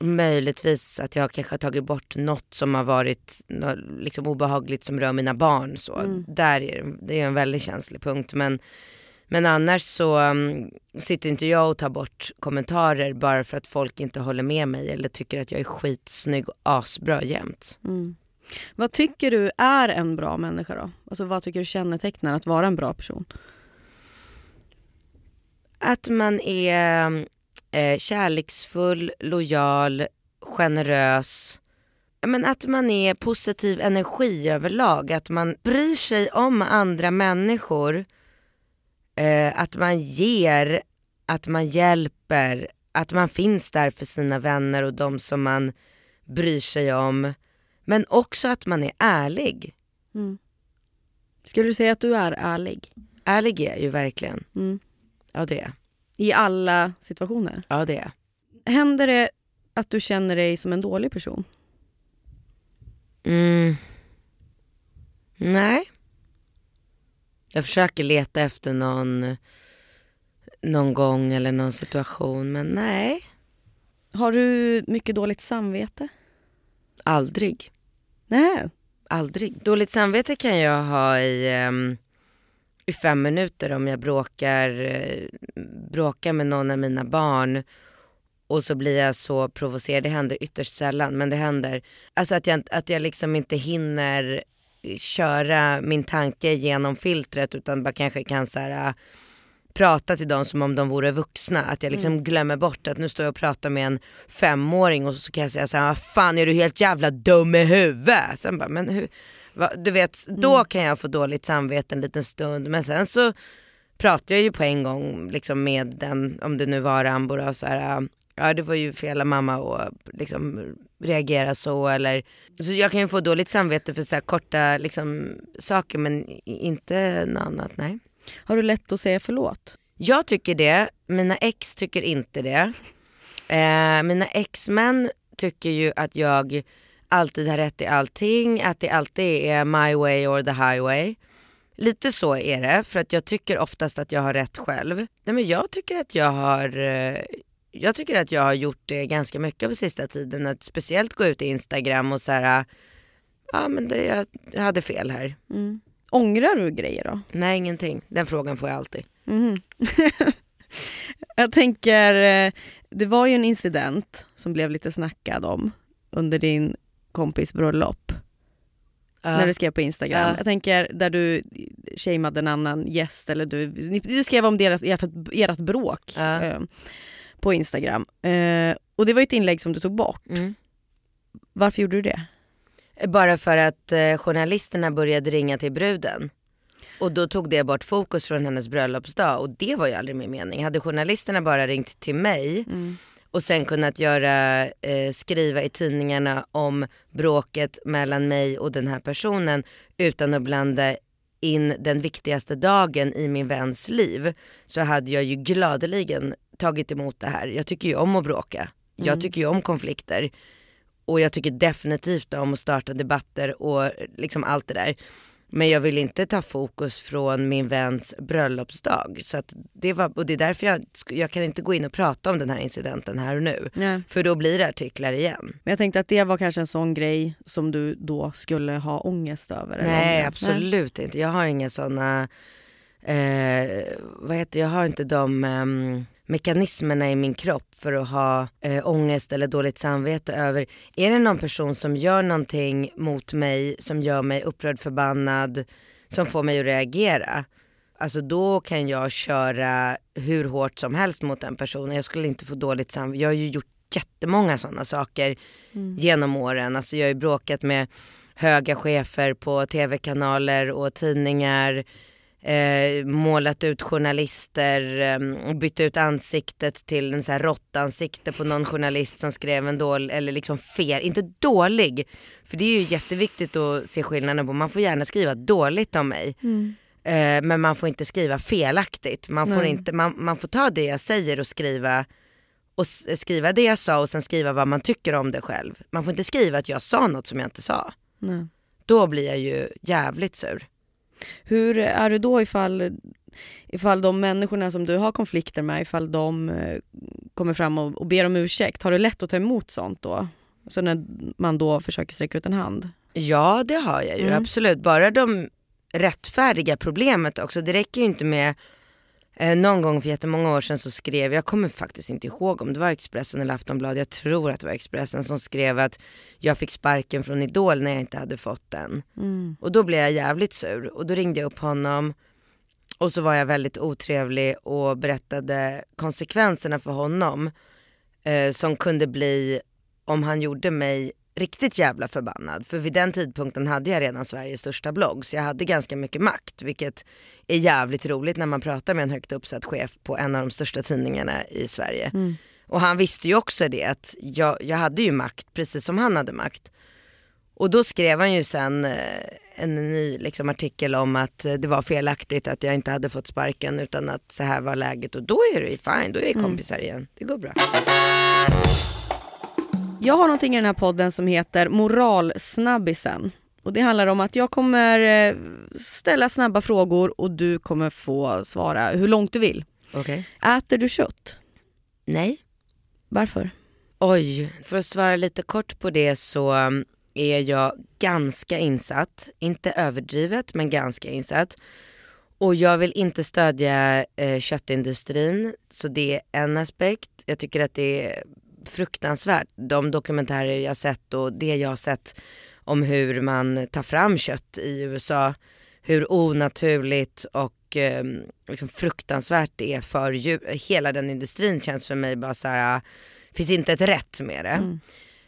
Möjligtvis 0.00 1.00
att 1.00 1.16
jag 1.16 1.32
kanske 1.32 1.52
har 1.52 1.58
tagit 1.58 1.84
bort 1.84 2.16
något 2.16 2.54
som 2.54 2.74
har 2.74 2.84
varit 2.84 3.40
liksom 3.98 4.26
obehagligt 4.26 4.84
som 4.84 5.00
rör 5.00 5.12
mina 5.12 5.34
barn. 5.34 5.76
Så. 5.76 6.22
Där 6.28 6.60
är 6.60 6.82
det, 6.82 7.06
det 7.06 7.20
är 7.20 7.26
en 7.26 7.34
väldigt 7.34 7.62
känslig 7.62 8.00
punkt. 8.00 8.34
Men, 8.34 8.58
men 9.26 9.46
annars 9.46 9.82
så 9.82 10.18
um, 10.18 10.70
sitter 10.98 11.28
inte 11.28 11.46
jag 11.46 11.70
och 11.70 11.78
tar 11.78 11.88
bort 11.88 12.30
kommentarer 12.40 13.12
bara 13.12 13.44
för 13.44 13.56
att 13.56 13.66
folk 13.66 14.00
inte 14.00 14.20
håller 14.20 14.42
med 14.42 14.68
mig 14.68 14.90
eller 14.90 15.08
tycker 15.08 15.40
att 15.40 15.52
jag 15.52 15.60
är 15.60 15.64
skitsnygg 15.64 16.48
och 16.48 16.54
asbra 16.62 17.22
jämt. 17.22 17.78
Vad 18.76 18.92
tycker 18.92 19.30
du 19.30 19.50
är 19.58 19.88
en 19.88 20.16
bra 20.16 20.36
människa 20.36 20.74
då? 20.74 20.90
Alltså 21.10 21.24
vad 21.24 21.42
tycker 21.42 21.60
du 21.60 21.64
kännetecknar 21.64 22.34
att 22.34 22.46
vara 22.46 22.66
en 22.66 22.76
bra 22.76 22.94
person? 22.94 23.24
Att 25.78 26.08
man 26.08 26.40
är 26.40 27.26
eh, 27.70 27.98
kärleksfull, 27.98 29.12
lojal, 29.20 30.06
generös. 30.40 31.60
Men 32.26 32.44
att 32.44 32.66
man 32.66 32.90
är 32.90 33.14
positiv 33.14 33.80
energi 33.80 34.48
överlag. 34.48 35.12
Att 35.12 35.30
man 35.30 35.56
bryr 35.62 35.96
sig 35.96 36.30
om 36.30 36.62
andra 36.62 37.10
människor. 37.10 38.04
Eh, 39.16 39.60
att 39.60 39.76
man 39.76 40.00
ger, 40.00 40.82
att 41.26 41.46
man 41.46 41.66
hjälper. 41.66 42.68
Att 42.92 43.12
man 43.12 43.28
finns 43.28 43.70
där 43.70 43.90
för 43.90 44.06
sina 44.06 44.38
vänner 44.38 44.82
och 44.82 44.94
de 44.94 45.18
som 45.18 45.42
man 45.42 45.72
bryr 46.24 46.60
sig 46.60 46.94
om. 46.94 47.34
Men 47.84 48.04
också 48.08 48.48
att 48.48 48.66
man 48.66 48.82
är 48.84 48.92
ärlig. 48.98 49.74
Skulle 51.44 51.68
du 51.68 51.74
säga 51.74 51.92
att 51.92 52.00
du 52.00 52.16
är 52.16 52.32
ärlig? 52.32 52.92
Ärlig 53.24 53.60
är 53.60 53.70
jag 53.70 53.80
ju 53.80 53.88
verkligen. 53.88 54.44
Mm. 54.56 54.78
Ja 55.32 55.46
det 55.46 55.60
är 55.60 55.72
I 56.20 56.32
alla 56.32 56.92
situationer? 57.00 57.62
Ja 57.68 57.84
det 57.84 57.96
är 57.96 58.12
Händer 58.66 59.06
det 59.06 59.30
att 59.74 59.90
du 59.90 60.00
känner 60.00 60.36
dig 60.36 60.56
som 60.56 60.72
en 60.72 60.80
dålig 60.80 61.10
person? 61.12 61.44
Mm. 63.22 63.74
Nej. 65.36 65.90
Jag 67.52 67.64
försöker 67.64 68.02
leta 68.04 68.40
efter 68.40 68.72
någon, 68.72 69.36
någon 70.62 70.94
gång 70.94 71.32
eller 71.32 71.52
någon 71.52 71.72
situation 71.72 72.52
men 72.52 72.66
nej, 72.66 73.20
Har 74.12 74.32
du 74.32 74.82
mycket 74.86 75.14
dåligt 75.14 75.40
samvete? 75.40 76.08
aldrig. 77.04 77.72
Nej. 78.26 78.68
Aldrig. 79.10 79.62
Dåligt 79.64 79.90
samvete 79.90 80.36
kan 80.36 80.58
jag 80.58 80.84
ha 80.84 81.18
i, 81.18 81.54
ehm, 81.54 81.96
i 82.86 82.92
fem 82.92 83.22
minuter 83.22 83.72
om 83.72 83.88
jag 83.88 84.00
bråkar, 84.00 84.80
eh, 84.80 85.28
bråkar 85.92 86.32
med 86.32 86.46
någon 86.46 86.70
av 86.70 86.78
mina 86.78 87.04
barn 87.04 87.62
och 88.46 88.64
så 88.64 88.74
blir 88.74 88.98
jag 88.98 89.14
så 89.14 89.48
provocerad. 89.48 90.02
Det 90.02 90.08
händer 90.08 90.38
ytterst 90.40 90.74
sällan 90.74 91.14
men 91.14 91.30
det 91.30 91.36
händer. 91.36 91.82
Alltså 92.14 92.34
att 92.34 92.46
jag, 92.46 92.62
att 92.70 92.88
jag 92.88 93.02
liksom 93.02 93.36
inte 93.36 93.56
hinner 93.56 94.42
köra 94.98 95.80
min 95.80 96.04
tanke 96.04 96.52
genom 96.52 96.96
filtret 96.96 97.54
utan 97.54 97.82
bara 97.82 97.92
kanske 97.92 98.24
kan 98.24 98.46
så 98.46 98.60
här, 98.60 98.88
äh, 98.88 98.94
prata 99.74 100.16
till 100.16 100.28
dem 100.28 100.44
som 100.44 100.62
om 100.62 100.74
de 100.74 100.88
vore 100.88 101.10
vuxna. 101.10 101.62
Att 101.62 101.82
jag 101.82 101.92
liksom 101.92 102.24
glömmer 102.24 102.56
bort 102.56 102.86
att 102.88 102.98
nu 102.98 103.08
står 103.08 103.24
jag 103.24 103.30
och 103.30 103.36
pratar 103.36 103.70
med 103.70 103.86
en 103.86 103.98
femåring 104.28 105.06
och 105.06 105.14
så 105.14 105.32
kan 105.32 105.42
jag 105.42 105.50
säga 105.50 105.66
så 105.66 105.76
här, 105.76 105.86
"Vad 105.86 105.98
fan 105.98 106.38
är 106.38 106.46
du 106.46 106.52
helt 106.52 106.80
jävla 106.80 107.10
dum 107.10 107.54
i 107.54 107.64
huvudet? 107.64 108.38
Sen 108.38 108.58
bara, 108.58 108.68
men 108.68 108.88
hur, 108.88 109.08
du 109.76 109.90
vet, 109.90 110.26
då 110.28 110.64
kan 110.64 110.82
jag 110.82 110.98
få 110.98 111.08
dåligt 111.08 111.44
samvete 111.44 111.94
en 111.94 112.00
liten 112.00 112.24
stund 112.24 112.68
men 112.68 112.84
sen 112.84 113.06
så 113.06 113.32
pratar 113.98 114.34
jag 114.34 114.42
ju 114.42 114.52
på 114.52 114.62
en 114.62 114.82
gång 114.82 115.30
liksom 115.30 115.62
med 115.62 115.86
den, 115.86 116.38
om 116.42 116.58
det 116.58 116.66
nu 116.66 116.80
var 116.80 117.04
Rambo 117.04 117.36
då, 117.36 117.52
så 117.52 117.66
här, 117.66 118.08
ja 118.34 118.54
det 118.54 118.62
var 118.62 118.74
ju 118.74 118.92
fel 118.92 119.20
av 119.20 119.26
mamma 119.26 119.54
att 119.54 119.92
liksom 120.12 120.60
reagera 121.00 121.54
så 121.54 121.88
eller 121.88 122.22
så 122.62 122.72
jag 122.72 122.90
kan 122.90 123.00
ju 123.00 123.08
få 123.08 123.20
dåligt 123.20 123.48
samvete 123.48 123.94
för 123.94 124.02
så 124.02 124.16
här 124.16 124.20
korta 124.20 124.78
liksom, 124.78 125.36
saker 125.58 125.98
men 125.98 126.26
inte 126.44 127.24
något 127.26 127.42
annat, 127.42 127.76
nej. 127.76 127.98
Har 128.44 128.56
du 128.56 128.62
lätt 128.62 128.92
att 128.92 129.00
säga 129.00 129.20
förlåt? 129.20 129.76
Jag 129.96 130.26
tycker 130.26 130.54
det, 130.54 130.90
mina 131.06 131.36
ex 131.36 131.74
tycker 131.74 132.02
inte 132.02 132.42
det. 132.42 132.72
Eh, 133.48 134.02
mina 134.02 134.26
exmän 134.26 135.10
tycker 135.36 135.70
ju 135.70 135.92
att 135.96 136.16
jag 136.16 136.62
alltid 137.10 137.48
har 137.48 137.56
rätt 137.56 137.80
i 137.80 137.86
allting, 137.86 138.62
att 138.62 138.80
det 138.80 138.88
alltid 138.88 139.44
är 139.44 139.64
my 139.64 139.94
way 139.94 140.26
or 140.26 140.42
the 140.42 140.50
highway. 140.50 141.14
Lite 141.76 142.12
så 142.12 142.36
är 142.36 142.60
det, 142.60 142.82
för 142.82 143.00
att 143.00 143.12
jag 143.12 143.24
tycker 143.24 143.58
oftast 143.58 143.98
att 143.98 144.12
jag 144.12 144.20
har 144.20 144.32
rätt 144.32 144.58
själv. 144.58 144.96
Nej, 144.96 145.34
men 145.34 145.46
jag 145.46 145.70
tycker 145.70 145.96
att 145.96 146.14
jag 146.14 146.30
har 146.30 146.78
eh, 146.78 147.16
jag 147.72 147.94
tycker 147.94 148.20
att 148.20 148.32
jag 148.32 148.42
har 148.42 148.54
gjort 148.54 148.82
det 148.86 149.06
ganska 149.06 149.40
mycket 149.40 149.68
på 149.68 149.74
sista 149.74 150.06
tiden. 150.06 150.46
Att 150.46 150.62
speciellt 150.62 151.14
gå 151.14 151.26
ut 151.26 151.42
i 151.42 151.46
Instagram 151.46 152.12
och 152.12 152.20
så 152.20 152.32
här, 152.32 152.64
ja 153.52 153.68
men 153.68 153.88
det, 153.88 154.04
jag, 154.52 154.60
hade 154.62 154.82
fel 154.82 155.10
här. 155.10 155.34
Ångrar 156.10 156.56
du 156.56 156.70
grejer 156.70 157.04
då? 157.04 157.20
Nej 157.32 157.58
ingenting, 157.58 158.02
den 158.08 158.26
frågan 158.26 158.56
får 158.56 158.68
jag 158.68 158.78
alltid. 158.78 159.04
Jag 161.36 161.52
tänker, 161.52 162.14
eh, 162.14 162.52
det 162.90 163.06
var 163.06 163.26
ju 163.26 163.34
en 163.34 163.44
incident 163.44 164.26
som 164.34 164.52
blev 164.52 164.70
lite 164.70 164.92
snackad 164.92 165.44
om 165.44 165.70
under 166.10 166.38
din 166.38 166.76
kompis 167.12 167.54
bröllop. 167.54 168.12
Ja. 169.22 169.30
När 169.36 169.46
du 169.46 169.54
skrev 169.54 169.70
på 169.70 169.80
Instagram. 169.80 170.28
Ja. 170.28 170.34
Jag 170.36 170.44
tänker 170.44 170.90
där 170.94 171.10
du 171.10 171.42
shameade 171.96 172.40
en 172.40 172.48
annan 172.48 172.86
gäst 172.86 173.30
eller 173.30 173.46
du, 173.46 173.66
du 174.00 174.24
skrev 174.24 174.46
om 174.46 174.58
deras, 174.58 174.82
ert, 174.82 175.02
ert 175.32 175.58
bråk 175.58 176.12
Ja. 176.16 176.42
eh, 176.42 176.60
på 177.40 177.52
Instagram. 177.54 178.06
Eh, 178.22 178.76
och 178.96 179.06
det 179.06 179.12
var 179.12 179.22
ett 179.22 179.32
inlägg 179.32 179.60
som 179.60 179.72
du 179.72 179.80
tog 179.80 179.94
bort. 179.94 180.26
Mm. 180.30 180.54
Varför 181.52 181.82
gjorde 181.82 181.96
du 181.96 182.02
det? 182.02 182.20
Bara 183.08 183.38
för 183.38 183.56
att 183.56 183.92
eh, 183.92 184.16
journalisterna 184.16 184.90
började 184.90 185.30
ringa 185.30 185.58
till 185.58 185.72
bruden. 185.72 186.30
Och 187.00 187.12
då 187.12 187.28
tog 187.28 187.50
det 187.50 187.64
bort 187.64 187.84
fokus 187.84 188.26
från 188.26 188.44
hennes 188.44 188.68
bröllopsdag 188.68 189.40
och 189.40 189.50
det 189.50 189.76
var 189.76 189.86
ju 189.86 189.94
aldrig 189.94 190.16
min 190.16 190.30
mening. 190.30 190.64
Hade 190.64 190.80
journalisterna 190.80 191.42
bara 191.42 191.66
ringt 191.66 192.00
till 192.00 192.14
mig 192.14 192.64
och 193.30 193.42
sen 193.42 193.64
kunnat 193.64 193.98
göra, 193.98 194.64
eh, 194.66 195.12
skriva 195.12 195.62
i 195.62 195.68
tidningarna 195.68 196.46
om 196.52 196.86
bråket 197.10 197.78
mellan 197.84 198.28
mig 198.28 198.58
och 198.58 198.72
den 198.72 198.86
här 198.86 199.00
personen 199.00 199.62
utan 199.96 200.34
att 200.34 200.42
blanda 200.42 200.96
in 201.40 201.74
den 201.78 202.00
viktigaste 202.00 202.54
dagen 202.54 203.12
i 203.12 203.28
min 203.28 203.46
väns 203.46 203.88
liv 203.88 204.34
så 204.66 204.80
hade 204.80 205.10
jag 205.10 205.24
ju 205.24 205.36
gladeligen 205.36 206.34
tagit 206.58 206.92
emot 206.92 207.20
det 207.20 207.26
här. 207.26 207.46
Jag 207.46 207.66
tycker 207.66 207.88
ju 207.88 207.94
om 207.94 208.16
att 208.16 208.24
bråka. 208.24 208.68
Jag 208.96 209.20
tycker 209.20 209.40
ju 209.40 209.46
om 209.46 209.62
konflikter. 209.62 210.30
Och 211.04 211.20
jag 211.20 211.32
tycker 211.32 211.50
definitivt 211.50 212.34
om 212.34 212.52
att 212.52 212.58
starta 212.58 212.94
debatter 212.94 213.62
och 213.62 213.90
liksom 214.16 214.44
allt 214.44 214.66
det 214.66 214.74
där. 214.74 214.96
Men 215.52 215.68
jag 215.68 215.80
vill 215.80 215.98
inte 215.98 216.26
ta 216.26 216.42
fokus 216.42 217.00
från 217.00 217.48
min 217.48 217.68
väns 217.68 218.14
bröllopsdag. 218.18 219.18
Så 219.22 219.42
det 219.72 219.92
var, 219.92 220.18
och 220.18 220.26
det 220.26 220.32
är 220.32 220.36
därför 220.36 220.66
jag, 220.66 220.84
jag 221.10 221.30
kan 221.30 221.42
inte 221.42 221.62
gå 221.62 221.74
in 221.74 221.84
och 221.84 221.92
prata 221.92 222.30
om 222.30 222.38
den 222.38 222.50
här 222.50 222.58
incidenten 222.58 223.18
här 223.18 223.36
och 223.36 223.42
nu. 223.42 223.70
Nej. 223.74 224.02
För 224.08 224.22
då 224.22 224.34
blir 224.34 224.58
det 224.58 224.68
artiklar 224.68 225.12
igen. 225.12 225.58
Men 225.64 225.72
jag 225.72 225.78
tänkte 225.78 226.00
att 226.00 226.08
det 226.08 226.24
var 226.24 226.38
kanske 226.38 226.60
en 226.60 226.66
sån 226.66 226.94
grej 226.94 227.34
som 227.44 227.70
du 227.70 227.94
då 227.94 228.32
skulle 228.34 228.72
ha 228.72 229.00
ångest 229.00 229.50
över. 229.50 229.78
eller 229.78 229.90
Nej 229.90 230.24
absolut 230.24 230.98
inte. 230.98 231.18
Jag 231.18 231.28
har 231.28 231.46
inga 231.46 231.70
sådana, 231.70 232.28
eh, 233.02 233.82
vad 234.16 234.36
heter 234.36 234.60
jag 234.60 234.68
har 234.68 234.86
inte 234.86 235.04
de 235.04 235.44
ehm, 235.44 236.06
mekanismerna 236.30 237.10
i 237.10 237.16
min 237.16 237.34
kropp 237.34 237.74
för 237.76 237.92
att 237.92 238.08
ha 238.08 238.48
eh, 238.60 238.88
ångest 238.88 239.32
eller 239.32 239.46
dåligt 239.46 239.78
samvete 239.78 240.32
över. 240.32 240.66
Är 240.96 241.10
det 241.10 241.18
någon 241.18 241.38
person 241.38 241.74
som 241.74 241.96
gör 241.96 242.22
någonting 242.22 242.90
mot 242.96 243.32
mig 243.32 243.76
som 243.78 244.02
gör 244.02 244.22
mig 244.22 244.42
upprörd, 244.42 244.78
förbannad, 244.78 245.64
som 246.08 246.26
får 246.26 246.42
mig 246.42 246.58
att 246.58 246.64
reagera. 246.64 247.44
Alltså 247.98 248.20
då 248.20 248.60
kan 248.60 248.88
jag 248.88 249.10
köra 249.10 249.96
hur 250.14 250.44
hårt 250.44 250.78
som 250.78 250.94
helst 250.94 251.22
mot 251.22 251.40
den 251.40 251.56
personen. 251.56 251.94
Jag 251.94 252.04
skulle 252.04 252.28
inte 252.28 252.44
få 252.44 252.54
dåligt 252.54 252.92
samvete. 252.92 253.22
Jag 253.22 253.28
har 253.28 253.34
ju 253.34 253.48
gjort 253.48 253.66
jättemånga 253.94 254.58
sådana 254.58 254.84
saker 254.84 255.36
genom 255.96 256.36
åren. 256.36 256.76
Alltså 256.76 256.96
jag 256.96 257.04
har 257.04 257.08
ju 257.08 257.14
bråkat 257.14 257.62
med 257.62 257.88
höga 258.34 258.76
chefer 258.76 259.34
på 259.34 259.66
tv-kanaler 259.66 260.70
och 260.70 260.94
tidningar. 260.94 261.84
Eh, 262.42 263.04
målat 263.06 263.64
ut 263.64 263.82
journalister, 263.82 265.00
eh, 265.00 265.54
bytt 265.54 265.80
ut 265.80 265.96
ansiktet 265.96 266.86
till 266.86 267.14
en 267.14 267.22
så 267.22 267.32
här 267.32 267.38
råttansikte 267.40 268.32
på 268.32 268.44
någon 268.44 268.64
journalist 268.64 269.18
som 269.18 269.32
skrev 269.32 269.68
en 269.68 269.78
dålig, 269.78 270.14
eller 270.14 270.32
liksom 270.32 270.58
fel, 270.58 271.02
inte 271.02 271.22
dålig. 271.38 272.08
För 272.44 272.56
det 272.56 272.64
är 272.64 272.80
ju 272.80 272.86
jätteviktigt 272.94 273.56
att 273.56 273.90
se 273.90 274.02
skillnaden 274.02 274.46
på, 274.46 274.52
man 274.52 274.68
får 274.68 274.82
gärna 274.82 275.04
skriva 275.04 275.34
dåligt 275.34 275.96
om 275.96 276.08
mig. 276.08 276.34
Eh, 277.04 277.42
men 277.42 277.60
man 277.60 277.74
får 277.74 277.88
inte 277.88 278.04
skriva 278.04 278.38
felaktigt. 278.38 279.28
Man 279.28 279.46
får, 279.46 279.56
Nej. 279.56 279.70
inte, 279.70 279.92
man, 279.92 280.14
man 280.16 280.36
får 280.36 280.48
ta 280.48 280.70
det 280.70 280.84
jag 280.84 281.00
säger 281.00 281.40
och 281.40 281.46
skriva 281.46 282.04
och 282.74 282.82
s- 282.84 283.20
skriva 283.20 283.52
det 283.52 283.62
jag 283.62 283.78
sa 283.78 283.98
och 284.00 284.08
sen 284.08 284.22
skriva 284.22 284.52
vad 284.52 284.68
man 284.68 284.80
tycker 284.80 285.12
om 285.14 285.30
det 285.30 285.40
själv. 285.40 285.74
Man 285.90 286.04
får 286.04 286.10
inte 286.10 286.24
skriva 286.24 286.58
att 286.58 286.68
jag 286.68 286.82
sa 286.82 287.06
något 287.06 287.26
som 287.26 287.38
jag 287.38 287.46
inte 287.46 287.62
sa. 287.62 287.92
Nej. 288.18 288.46
Då 288.86 289.06
blir 289.06 289.26
jag 289.26 289.38
ju 289.38 289.68
jävligt 289.82 290.36
sur. 290.36 290.64
Hur 291.44 291.78
är 291.78 292.10
du 292.10 292.18
då 292.18 292.42
ifall, 292.42 292.90
ifall 293.68 294.00
de 294.02 294.20
människorna 294.20 294.70
som 294.70 294.84
du 294.84 294.96
har 294.96 295.12
konflikter 295.12 295.62
med, 295.62 295.82
ifall 295.82 296.12
de 296.12 296.48
eh, 296.48 296.78
kommer 297.34 297.54
fram 297.54 297.78
och, 297.78 297.98
och 297.98 298.06
ber 298.06 298.24
om 298.24 298.36
ursäkt, 298.36 298.82
har 298.82 298.92
du 298.92 298.98
lätt 298.98 299.22
att 299.22 299.30
ta 299.30 299.36
emot 299.36 299.70
sånt 299.70 300.02
då? 300.02 300.28
Så 300.66 300.80
när 300.80 301.04
man 301.38 301.58
då 301.58 301.80
försöker 301.80 302.14
sträcka 302.14 302.38
ut 302.38 302.46
en 302.46 302.52
hand? 302.52 302.88
Ja 303.12 303.64
det 303.64 303.74
har 303.74 304.02
jag 304.02 304.18
ju 304.18 304.26
Mm. 304.26 304.38
absolut. 304.42 304.78
Bara 304.78 305.10
de 305.10 305.48
rättfärdiga 305.94 306.76
problemet 306.76 307.38
också. 307.38 307.60
Det 307.62 307.72
räcker 307.72 308.00
ju 308.00 308.04
inte 308.06 308.24
med 308.24 308.54
eh, 309.40 309.56
någon 309.56 309.82
gång 309.82 310.02
för 310.02 310.08
jättemånga 310.08 310.56
år 310.56 310.60
sedan 310.60 310.78
så 310.78 310.90
skrev, 310.90 311.32
jag 311.32 311.44
kommer 311.44 311.68
faktiskt 311.68 312.10
inte 312.10 312.26
ihåg 312.26 312.62
om 312.62 312.72
det 312.72 312.80
var 312.80 312.90
Expressen 312.90 313.40
eller 313.40 313.54
Aftonbladet, 313.54 313.98
jag 313.98 314.10
tror 314.10 314.50
att 314.50 314.60
det 314.60 314.66
var 314.66 314.74
Expressen 314.74 315.24
som 315.24 315.38
skrev 315.38 315.78
att 315.78 316.00
jag 316.38 316.58
fick 316.58 316.70
sparken 316.70 317.22
från 317.22 317.42
Idol 317.42 317.82
när 317.82 317.90
jag 317.90 318.00
inte 318.00 318.18
hade 318.18 318.36
fått 318.36 318.70
den. 318.70 319.02
Och 319.60 319.72
då 319.72 319.82
blev 319.82 320.00
jag 320.00 320.12
jävligt 320.12 320.52
sur 320.52 320.86
och 320.86 321.06
då 321.06 321.14
ringde 321.14 321.40
jag 321.40 321.46
upp 321.46 321.58
honom 321.58 322.14
och 322.98 323.12
så 323.12 323.22
var 323.22 323.34
jag 323.34 323.46
väldigt 323.46 323.78
otrevlig 323.78 324.56
och 324.62 324.98
berättade 324.98 325.84
konsekvenserna 325.96 326.78
för 326.78 326.90
honom 326.90 327.50
eh, 328.24 328.52
som 328.52 328.76
kunde 328.76 329.06
bli 329.06 329.60
om 330.04 330.22
han 330.22 330.42
gjorde 330.42 330.70
mig 330.70 331.12
riktigt 331.40 331.78
jävla 331.78 332.08
förbannad. 332.08 332.66
För 332.66 332.78
vid 332.78 332.92
den 332.92 333.12
tidpunkten 333.12 333.66
hade 333.66 333.90
jag 333.90 334.00
redan 334.00 334.24
Sveriges 334.24 334.60
största 334.60 334.92
blogg 334.92 335.26
så 335.26 335.36
jag 335.36 335.42
hade 335.42 335.64
ganska 335.64 335.96
mycket 335.96 336.22
makt 336.22 336.62
vilket 336.62 337.04
är 337.46 337.56
jävligt 337.56 338.06
roligt 338.06 338.36
när 338.36 338.46
man 338.46 338.60
pratar 338.60 338.94
med 338.94 339.02
en 339.02 339.10
högt 339.10 339.32
uppsatt 339.32 339.64
chef 339.64 339.92
på 340.02 340.16
en 340.16 340.34
av 340.34 340.40
de 340.40 340.50
största 340.50 340.82
tidningarna 340.82 341.44
i 341.46 341.68
Sverige. 341.68 342.10
Och 342.66 342.80
han 342.80 342.96
visste 342.96 343.28
ju 343.28 343.34
också 343.34 343.68
det 343.68 343.84
att 343.84 344.14
jag, 344.20 344.56
jag 344.60 344.76
hade 344.76 345.02
ju 345.02 345.12
makt 345.12 345.54
precis 345.54 345.84
som 345.84 345.98
han 345.98 346.16
hade 346.16 346.32
makt. 346.32 346.72
Och 347.54 347.70
då 347.70 347.84
skrev 347.84 348.18
han 348.18 348.32
ju 348.32 348.44
sen 348.44 348.84
eh, 348.84 348.94
en 349.54 349.92
ny 349.92 350.18
liksom, 350.18 350.48
artikel 350.48 350.94
om 350.94 351.16
att 351.16 351.44
eh, 351.44 351.52
det 351.52 351.68
var 351.68 351.82
felaktigt 351.82 352.48
att 352.48 352.62
jag 352.62 352.74
inte 352.74 352.90
hade 352.90 353.08
fått 353.08 353.26
sparken 353.26 353.80
utan 353.80 354.08
att 354.08 354.32
så 354.32 354.42
här 354.42 354.60
var 354.60 354.76
läget 354.76 355.14
och 355.14 355.22
då 355.22 355.38
är 355.54 355.60
det 355.60 355.70
ju 355.70 355.76
fine, 355.76 356.12
då 356.12 356.20
är 356.20 356.34
vi 356.34 356.34
kompisar 356.34 356.78
igen. 356.78 357.06
Det 357.14 357.24
går 357.24 357.38
bra. 357.38 357.52
Jag 360.02 360.16
har 360.16 360.26
någonting 360.26 360.54
i 360.54 360.56
den 360.56 360.64
här 360.64 360.72
podden 360.72 361.12
som 361.12 361.26
heter 361.26 361.68
Moralsnabbisen. 361.68 363.32
Och 363.62 363.72
det 363.72 363.80
handlar 363.80 364.06
om 364.06 364.20
att 364.20 364.36
jag 364.36 364.50
kommer 364.50 364.98
eh, 364.98 365.36
ställa 365.74 366.28
snabba 366.28 366.60
frågor 366.60 367.20
och 367.20 367.30
du 367.30 367.58
kommer 367.58 367.90
få 367.90 368.44
svara 368.44 368.90
hur 368.90 369.08
långt 369.08 369.32
du 369.32 369.38
vill. 369.38 369.64
Okej. 369.94 370.28
Äter 370.58 370.78
du 370.78 370.88
kött? 370.88 371.38
Nej. 372.04 372.38
Varför? 373.08 373.50
Oj, 373.98 374.52
för 374.64 374.76
att 374.76 374.86
svara 374.86 375.16
lite 375.16 375.42
kort 375.42 375.78
på 375.78 375.90
det 375.90 376.16
så 376.16 376.54
um, 376.54 376.84
är 377.14 377.38
jag 377.38 377.72
ganska 377.98 378.58
insatt. 378.58 379.30
Inte 379.38 379.70
överdrivet 379.70 380.54
men 380.54 380.70
ganska 380.70 381.08
insatt. 381.10 381.56
Och 382.38 382.54
jag 382.54 382.78
vill 382.78 382.92
inte 382.94 383.24
stödja 383.24 384.04
eh, 384.16 384.38
köttindustrin 384.38 385.54
så 385.70 385.88
det 385.88 386.14
är 386.32 386.42
en 386.42 386.56
aspekt. 386.56 387.10
Jag 387.26 387.38
tycker 387.38 387.60
att 387.60 387.74
det 387.74 388.06
är 388.06 388.22
fruktansvärt. 388.64 389.48
De 389.56 389.90
dokumentärer 389.90 390.58
jag 390.58 390.76
sett 390.76 391.14
och 391.14 391.32
det 391.32 391.56
jag 391.56 391.78
sett 391.78 392.20
om 392.64 392.82
hur 392.82 393.20
man 393.20 393.66
tar 393.72 393.82
fram 393.82 394.18
kött 394.18 394.58
i 394.58 394.82
USA. 394.82 395.34
Hur 395.82 396.12
onaturligt 396.12 397.24
och 397.32 397.76
eh, 397.76 398.04
liksom 398.48 398.68
fruktansvärt 398.68 399.52
det 399.56 399.74
är 399.74 399.80
för 399.80 400.12
djur. 400.12 400.40
Hela 400.68 400.92
den 400.92 401.10
industrin 401.10 401.60
känns 401.60 401.88
för 401.88 401.94
mig 401.94 402.16
bara 402.16 402.34
så 402.34 402.48
här, 402.48 402.80
finns 403.34 403.50
inte 403.50 403.72
ett 403.72 403.80
rätt 403.80 404.20
med 404.20 404.44
det. 404.44 404.78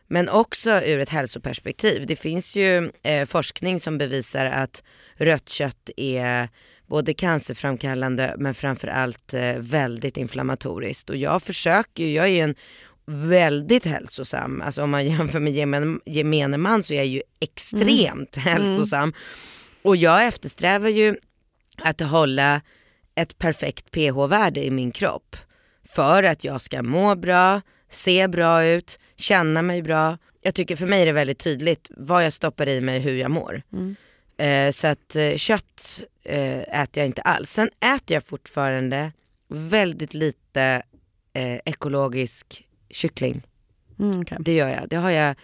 Men 0.09 0.29
också 0.29 0.71
ur 0.71 0.99
ett 0.99 1.09
hälsoperspektiv. 1.09 2.07
Det 2.07 2.17
finns 2.17 2.57
ju 2.57 2.91
eh, 3.03 3.27
forskning 3.27 3.81
som 3.81 3.99
bevisar 3.99 4.47
att 4.47 4.83
rött 5.17 5.49
kött 5.49 5.91
är 5.97 6.49
både 6.87 7.15
cancerframkallande 7.15 8.35
men 8.39 8.55
framförallt 8.55 9.35
eh, 9.35 9.55
väldigt 9.59 10.17
inflammatoriskt. 10.17 11.11
Och 11.11 11.17
jag 11.17 11.43
försöker, 11.43 12.07
jag 12.07 12.29
är 12.29 12.45
en 12.45 12.55
väldigt 13.07 13.85
hälsosam, 13.85 14.63
alltså 14.63 14.83
om 14.83 14.91
man 14.91 15.07
jämför 15.07 15.41
med 15.41 15.53
gemene, 15.53 15.99
gemene 16.07 16.57
man 16.57 16.83
så 16.83 16.95
är 16.95 16.97
jag 16.97 17.07
ju 17.07 17.23
extremt 17.41 18.37
hälsosam. 18.37 19.13
Och 19.83 19.97
jag 19.97 20.27
eftersträvar 20.27 20.89
ju 20.89 21.17
att 21.79 22.01
hålla 22.01 22.61
ett 23.15 23.39
perfekt 23.39 23.91
pH-värde 23.91 24.65
i 24.65 24.71
min 24.71 24.93
kropp. 24.93 25.37
För 25.85 26.23
att 26.23 26.45
jag 26.45 26.61
ska 26.61 26.83
må 26.83 27.15
bra, 27.15 27.61
se 27.89 28.29
bra 28.29 28.65
ut, 28.65 28.99
känna 29.17 29.63
mig 29.63 29.83
bra. 29.83 30.19
Jag 30.41 30.55
tycker 30.55 30.77
för 30.77 30.87
mig 30.87 31.03
är 31.03 31.07
det 31.07 31.13
väldigt 31.13 31.39
tydligt 31.39 31.91
vad 31.97 32.25
jag 32.25 32.33
stoppar 32.33 32.69
i 32.69 32.81
mig, 32.81 32.99
hur 33.01 33.15
jag 33.15 33.31
mår. 33.31 33.63
Eh, 34.37 34.71
så 34.71 34.87
att 34.87 35.17
eh, 35.17 35.37
kött 35.37 36.05
eh, 36.25 36.59
äter 36.83 37.01
jag 37.01 37.07
inte 37.07 37.23
alls. 37.23 37.51
Sen 37.51 37.71
äter 37.81 38.15
jag 38.15 38.25
fortfarande 38.25 39.13
väldigt 39.49 40.15
lite 40.15 40.83
eh, 41.33 41.59
ekologisk 41.65 42.67
kyckling. 42.93 43.43
Mm, 43.99 44.21
okej. 44.21 44.39
Det 44.41 44.55
gör 44.55 44.69
jag. 44.69 44.89
Det 44.89 44.97
har 44.97 45.11
jag. 45.11 45.37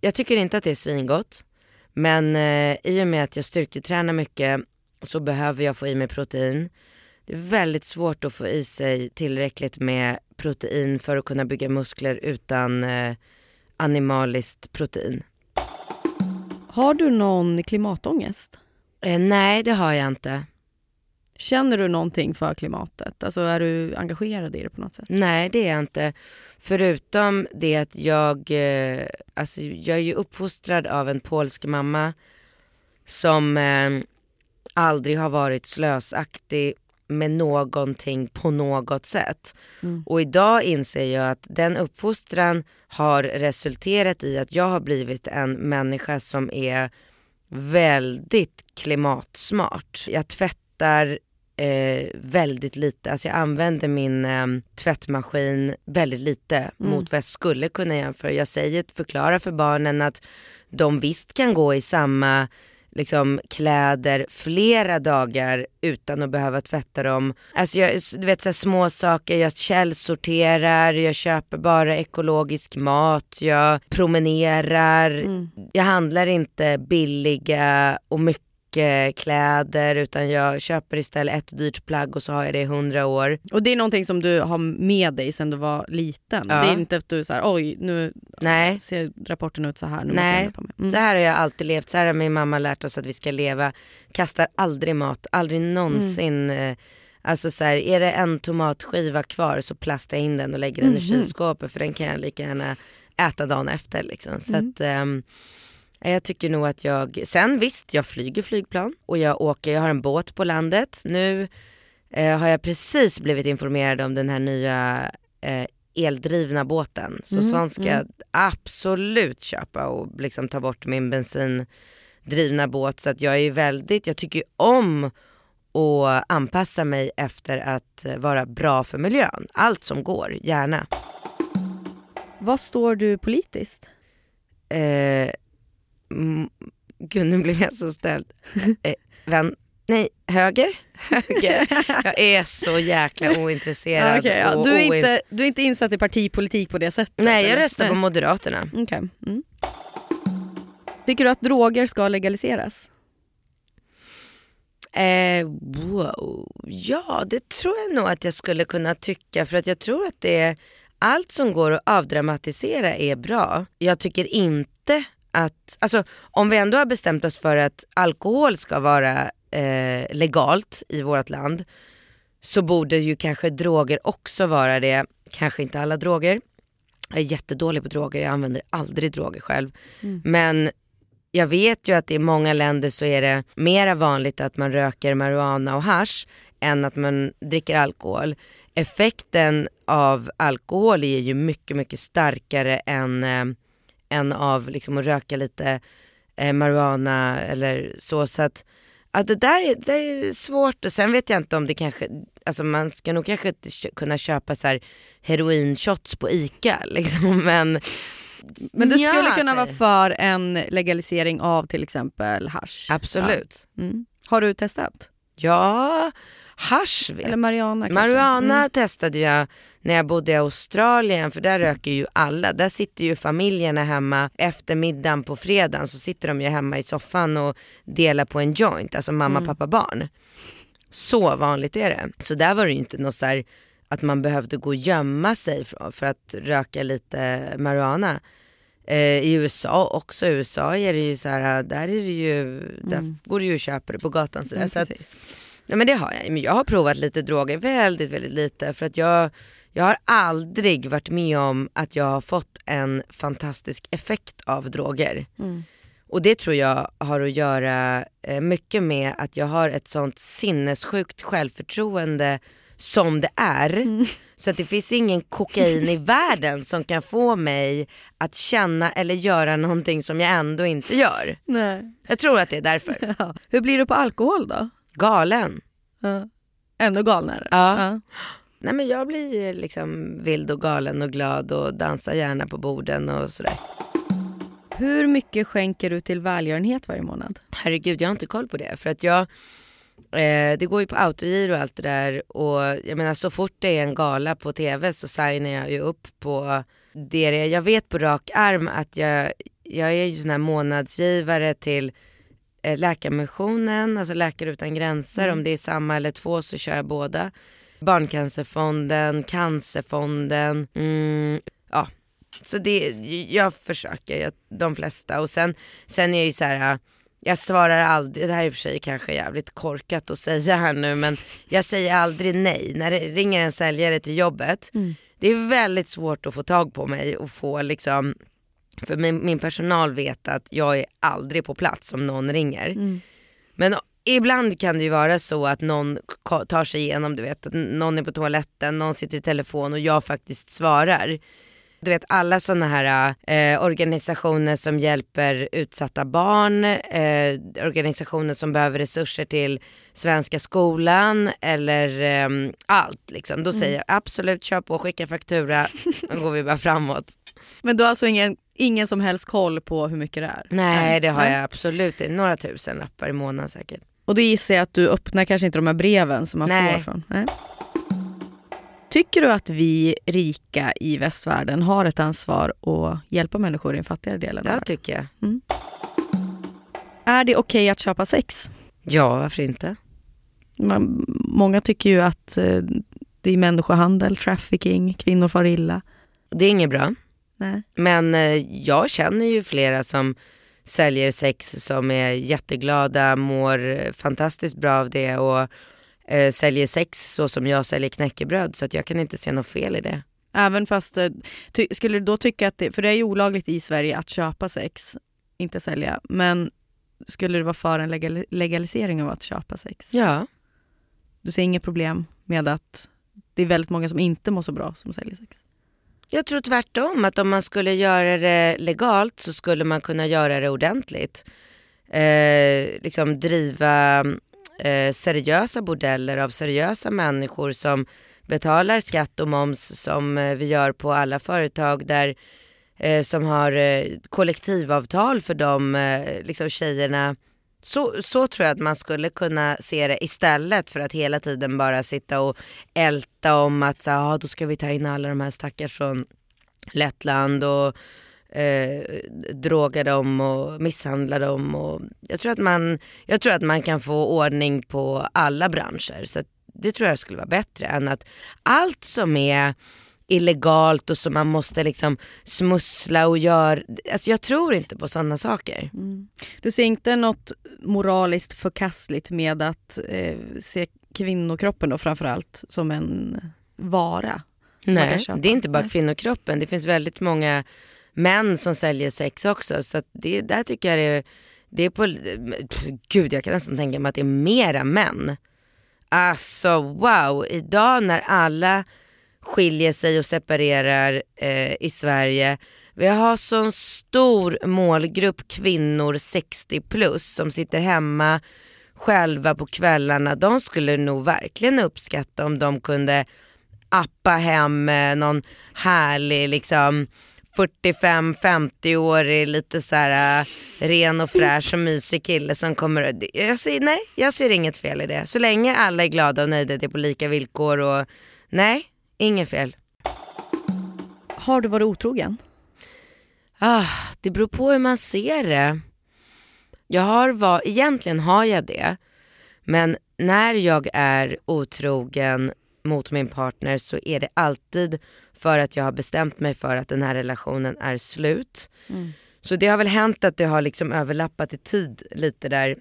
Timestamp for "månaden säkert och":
363.12-364.14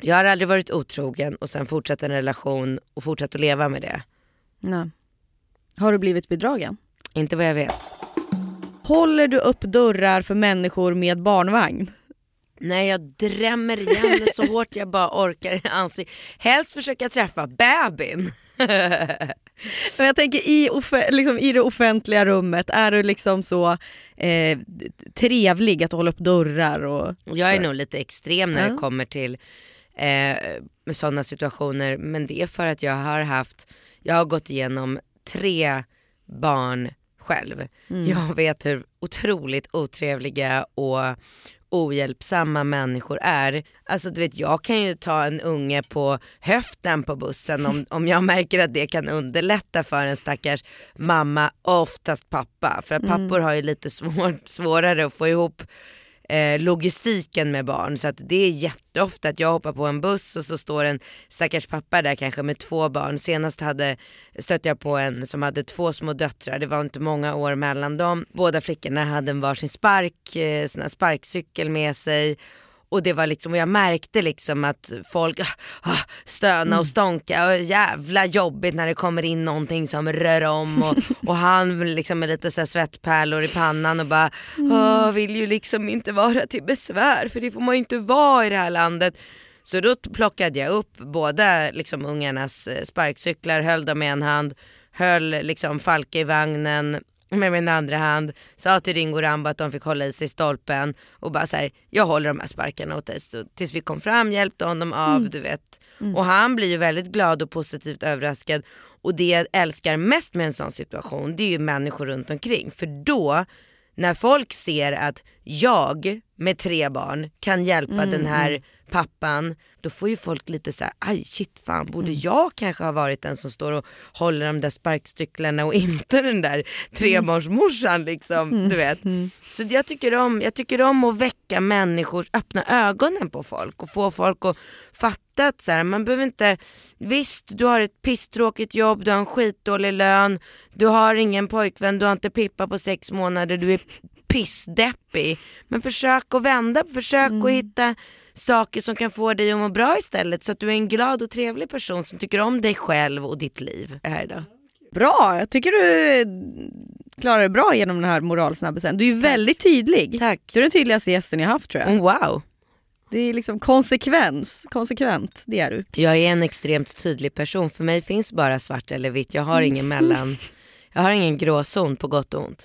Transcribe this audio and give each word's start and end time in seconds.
Jag 0.00 0.16
har 0.16 0.24
aldrig 0.24 0.48
varit 0.48 0.70
otrogen 0.70 1.36
och 1.36 1.50
sen 1.50 1.66
fortsatt 1.66 2.02
en 2.02 2.10
relation 2.10 2.78
och 2.94 3.04
fortsatt 3.04 3.34
att 3.34 3.40
leva 3.40 3.68
med 3.68 3.82
det. 3.82 4.02
Nej. 4.60 4.90
Har 5.76 5.92
du 5.92 5.98
blivit 5.98 6.28
bedragen? 6.28 6.76
Inte 7.14 7.36
vad 7.36 7.46
jag 7.46 7.54
vet. 7.54 7.92
Håller 8.82 9.28
du 9.28 9.38
upp 9.38 9.60
dörrar 9.60 10.22
för 10.22 10.34
människor 10.34 10.94
med 10.94 11.22
barnvagn? 11.22 11.90
Nej 12.60 12.88
jag 12.88 13.00
drämmer 13.00 13.80
igen 13.80 14.28
så 14.34 14.46
hårt 14.46 14.76
jag 14.76 14.88
bara 14.88 15.24
orkar 15.24 15.52
i 15.52 15.62
ansiktet. 15.68 16.14
Helst 16.38 16.72
försöka 16.72 17.08
träffa 17.08 17.46
bebin. 17.46 18.32
Men 19.98 20.06
jag 20.06 20.16
tänker 20.16 20.38
i, 20.38 20.68
liksom, 21.10 21.38
i 21.38 21.52
det 21.52 21.60
offentliga 21.60 22.24
rummet, 22.26 22.70
är 22.70 22.90
du 22.90 23.02
liksom 23.02 23.42
så 23.42 23.76
eh, 24.16 24.58
trevlig 25.14 25.84
att 25.84 25.90
du 25.90 25.96
håller 25.96 26.12
upp 26.12 26.18
dörrar? 26.18 26.80
Och, 26.84 27.14
Jag 27.24 27.50
är 27.50 27.56
så? 27.56 27.62
nog 27.62 27.74
lite 27.74 27.98
extrem 27.98 28.52
när 28.52 28.62
Ja. 28.66 28.72
det 28.72 28.78
kommer 28.78 29.04
till 29.04 29.38
eh, 29.96 30.36
sådana 30.92 31.24
situationer 31.24 31.96
men 31.96 32.26
det 32.26 32.42
är 32.42 32.46
för 32.46 32.66
att 32.66 32.82
jag 32.82 32.94
har 32.94 33.20
haft, 33.22 33.72
jag 34.02 34.14
har 34.14 34.24
gått 34.24 34.50
igenom 34.50 34.98
tre 35.32 35.82
barn 36.40 36.90
själv. 37.18 37.68
Jag 37.88 38.34
vet 38.36 38.66
hur 38.66 38.84
otroligt 39.00 39.68
otrevliga 39.72 40.66
och 40.74 40.98
ohjälpsamma 41.72 42.64
människor 42.64 43.18
är. 43.22 43.62
Alltså 43.84 44.10
du 44.10 44.20
vet 44.20 44.38
jag 44.38 44.64
kan 44.64 44.80
ju 44.82 44.94
ta 44.94 45.24
en 45.24 45.40
unge 45.40 45.82
på 45.82 46.18
höften 46.40 47.02
på 47.02 47.16
bussen 47.16 47.66
om, 47.66 47.86
om 47.90 48.08
jag 48.08 48.24
märker 48.24 48.58
att 48.58 48.74
det 48.74 48.86
kan 48.86 49.08
underlätta 49.08 49.82
för 49.82 50.06
en 50.06 50.16
stackars 50.16 50.64
mamma, 50.98 51.50
oftast 51.62 52.30
pappa. 52.30 52.82
För 52.84 52.94
att 52.94 53.06
pappor 53.06 53.40
har 53.40 53.54
ju 53.54 53.62
lite 53.62 53.90
svår, 53.90 54.38
svårare 54.44 55.06
att 55.06 55.14
få 55.14 55.28
ihop 55.28 55.62
eh, 56.28 56.60
logistiken 56.60 57.50
med 57.50 57.64
barn. 57.64 57.98
Så 57.98 58.08
att 58.08 58.20
det 58.28 58.36
är 58.36 58.50
jätteofta 58.50 59.28
att 59.28 59.40
jag 59.40 59.52
hoppar 59.52 59.72
på 59.72 59.86
en 59.86 60.00
buss 60.00 60.36
och 60.36 60.44
så 60.44 60.58
står 60.58 60.84
en 60.84 61.00
stackars 61.28 61.66
pappa 61.66 62.02
där 62.02 62.14
kanske 62.14 62.42
med 62.42 62.58
två 62.58 62.88
barn. 62.88 63.18
Senast 63.18 63.60
hade, 63.60 63.96
stötte 64.38 64.68
jag 64.68 64.80
på 64.80 64.96
en 64.98 65.26
som 65.26 65.42
hade 65.42 65.64
två 65.64 65.92
små 65.92 66.12
döttrar. 66.12 66.58
Det 66.58 66.66
var 66.66 66.80
inte 66.80 67.00
många 67.00 67.34
år 67.34 67.54
mellan 67.54 67.96
dem. 67.96 68.26
Båda 68.32 68.60
flickorna 68.60 69.04
hade 69.04 69.30
en 69.30 69.40
varsin 69.40 69.68
spark, 69.68 70.36
eh, 70.36 70.66
sparkcykel 70.88 71.70
med 71.70 71.96
sig. 71.96 72.36
Och 72.92 73.02
det 73.02 73.12
var 73.12 73.26
liksom, 73.26 73.52
och 73.52 73.58
jag 73.58 73.68
märkte 73.68 74.22
liksom 74.22 74.64
att 74.64 74.90
folk 75.12 75.40
ah, 75.82 75.96
stöna 76.24 76.78
och 76.78 76.86
stånka 76.86 77.46
och 77.46 77.58
jävla 77.58 78.26
jobbigt 78.26 78.74
när 78.74 78.86
det 78.86 78.94
kommer 78.94 79.24
in 79.24 79.44
någonting 79.44 79.86
som 79.86 80.12
rör 80.12 80.42
om. 80.42 80.82
Och, 80.82 80.96
och 81.28 81.36
han 81.36 81.94
liksom 81.94 82.18
med 82.18 82.28
lite 82.28 82.50
så 82.50 82.66
svettpärlor 82.66 83.42
i 83.42 83.48
pannan 83.48 84.00
och 84.00 84.06
bara 84.06 84.30
"Åh, 84.58 85.10
vill 85.10 85.36
ju 85.36 85.46
liksom 85.46 85.88
inte 85.88 86.12
vara 86.12 86.46
till 86.46 86.62
besvär 86.62 87.28
för 87.28 87.40
det 87.40 87.50
får 87.50 87.60
man 87.60 87.74
ju 87.74 87.78
inte 87.78 87.98
vara 87.98 88.46
i 88.46 88.50
det 88.50 88.56
här 88.56 88.70
landet. 88.70 89.14
Så 89.62 89.80
då 89.80 89.96
plockade 89.96 90.58
jag 90.58 90.70
upp 90.72 90.96
båda 90.98 91.70
liksom 91.70 92.06
ungarnas 92.06 92.66
eh, 92.66 92.82
sparkcyklar, 92.84 93.60
höll 93.60 93.84
dem 93.84 94.02
i 94.02 94.06
en 94.06 94.22
hand, 94.22 94.54
höll 94.92 95.30
liksom 95.30 95.78
Falke 95.78 96.18
i 96.18 96.24
vagnen 96.24 97.00
med 97.38 97.52
min 97.52 97.68
andra 97.68 97.96
hand, 97.96 98.32
sa 98.56 98.80
till 98.80 98.94
Ringo 98.94 99.20
Rambo 99.20 99.50
att 99.50 99.58
de 99.58 99.72
fick 99.72 99.82
hålla 99.82 100.06
i 100.06 100.12
sig 100.12 100.24
i 100.24 100.28
stolpen 100.28 100.94
och 101.10 101.32
bara 101.32 101.46
så 101.46 101.56
här, 101.56 101.70
jag 101.90 102.06
håller 102.06 102.28
de 102.28 102.40
här 102.40 102.46
sparkarna 102.46 102.96
åt 102.96 103.06
dig 103.06 103.20
Så 103.20 103.44
tills 103.54 103.74
vi 103.74 103.80
kom 103.80 104.00
fram, 104.00 104.32
hjälpte 104.32 104.64
honom 104.64 104.92
av, 104.92 105.30
du 105.30 105.40
vet. 105.40 105.80
Och 106.16 106.24
han 106.24 106.56
blir 106.56 106.68
ju 106.68 106.76
väldigt 106.76 107.12
glad 107.12 107.42
och 107.42 107.50
positivt 107.50 108.02
överraskad. 108.02 108.62
Och 109.02 109.14
det 109.14 109.28
jag 109.28 109.46
älskar 109.52 109.96
mest 109.96 110.34
med 110.34 110.46
en 110.46 110.52
sån 110.52 110.72
situation, 110.72 111.36
det 111.36 111.42
är 111.42 111.48
ju 111.48 111.58
människor 111.58 112.06
runt 112.06 112.30
omkring. 112.30 112.70
För 112.70 113.04
då, 113.04 113.44
när 113.94 114.14
folk 114.14 114.52
ser 114.52 114.92
att 114.92 115.24
jag 115.44 116.20
med 116.36 116.58
tre 116.58 116.88
barn 116.88 117.30
kan 117.40 117.64
hjälpa 117.64 118.06
den 118.06 118.26
här 118.26 118.62
pappan, 118.92 119.54
då 119.80 119.90
får 119.90 120.08
ju 120.08 120.16
folk 120.16 120.48
lite 120.48 120.72
så 120.72 120.84
här, 120.84 120.92
aj 120.98 121.24
shit 121.24 121.60
fan 121.66 121.86
borde 121.86 122.12
jag 122.12 122.54
kanske 122.54 122.84
ha 122.84 122.92
varit 122.92 123.22
den 123.22 123.36
som 123.36 123.50
står 123.50 123.72
och 123.72 123.86
håller 124.12 124.46
de 124.46 124.60
där 124.60 124.70
sparkcyklarna 124.70 125.64
och 125.64 125.74
inte 125.84 126.22
den 126.22 126.42
där 126.42 126.62
trebarnsmorsan 126.94 128.04
liksom, 128.04 128.68
du 128.68 128.76
vet. 128.76 128.98
Så 129.48 129.62
jag 129.62 129.86
tycker, 129.86 130.14
om, 130.14 130.42
jag 130.42 130.54
tycker 130.54 130.82
om 130.82 131.04
att 131.04 131.18
väcka 131.18 131.60
människors, 131.60 132.26
öppna 132.32 132.64
ögonen 132.68 133.30
på 133.30 133.42
folk 133.42 133.82
och 133.82 133.90
få 133.90 134.10
folk 134.10 134.44
att 134.44 134.56
fatta 134.92 135.46
att 135.46 135.60
så 135.60 135.72
här, 135.72 135.84
man 135.84 136.04
behöver 136.04 136.24
inte, 136.24 136.56
visst 136.98 137.58
du 137.58 137.64
har 137.64 137.80
ett 137.80 138.02
pisstråkigt 138.02 138.74
jobb, 138.74 139.04
du 139.04 139.10
har 139.10 139.18
en 139.18 139.26
skitdålig 139.26 139.92
lön, 139.92 140.38
du 140.74 140.86
har 140.86 141.14
ingen 141.14 141.48
pojkvän, 141.48 141.98
du 141.98 142.04
har 142.04 142.12
inte 142.12 142.30
Pippa 142.30 142.68
på 142.68 142.78
sex 142.78 143.12
månader, 143.12 143.56
du 143.56 143.74
är 143.74 143.80
pissdeppig. 144.32 145.38
Men 145.68 145.82
försök 145.82 146.34
att 146.34 146.42
vända, 146.42 146.84
försök 146.94 147.32
att 147.44 147.50
hitta 147.50 147.94
saker 148.34 148.80
som 148.80 148.96
kan 148.96 149.10
få 149.10 149.34
dig 149.34 149.52
att 149.52 149.58
må 149.58 149.68
bra 149.68 149.98
istället 149.98 150.44
så 150.44 150.52
att 150.52 150.60
du 150.60 150.68
är 150.68 150.72
en 150.72 150.88
glad 150.88 151.22
och 151.22 151.30
trevlig 151.30 151.68
person 151.68 152.04
som 152.04 152.18
tycker 152.18 152.38
om 152.38 152.60
dig 152.60 152.74
själv 152.74 153.26
och 153.26 153.38
ditt 153.38 153.60
liv. 153.60 153.98
Här 154.02 154.26
då. 154.26 154.44
Bra, 154.94 155.36
jag 155.38 155.50
tycker 155.50 155.70
du 155.70 156.24
klarar 157.20 157.40
dig 157.40 157.48
bra 157.48 157.74
genom 157.74 157.96
den 157.96 158.10
här 158.10 158.20
moralsnabbisen. 158.20 158.96
Du 158.96 159.04
är 159.04 159.08
ju 159.08 159.20
väldigt 159.20 159.60
tydlig. 159.60 160.18
Tack. 160.18 160.40
Du 160.52 160.58
är 160.58 160.62
den 160.62 160.70
tydligaste 160.70 161.10
gästen 161.10 161.40
jag 161.40 161.48
haft 161.48 161.70
tror 161.70 161.82
jag. 161.82 161.90
Mm, 161.90 162.02
wow. 162.02 162.42
Det 163.10 163.18
är 163.18 163.34
liksom 163.34 163.58
konsekvens, 163.58 164.66
konsekvent, 164.70 165.42
det 165.46 165.60
är 165.60 165.70
du. 165.70 166.02
Jag 166.02 166.16
är 166.16 166.32
en 166.32 166.42
extremt 166.42 167.02
tydlig 167.02 167.34
person. 167.34 167.70
För 167.70 167.84
mig 167.84 168.00
finns 168.00 168.32
bara 168.32 168.58
svart 168.58 168.90
eller 168.90 169.10
vitt. 169.10 169.34
Jag 169.34 169.42
har 169.42 169.62
ingen 169.62 169.88
mellan. 169.88 170.36
Jag 170.92 171.02
har 171.02 171.10
ingen 171.10 171.38
gråzon 171.38 171.96
på 171.96 172.08
gott 172.08 172.34
och 172.34 172.44
ont. 172.44 172.64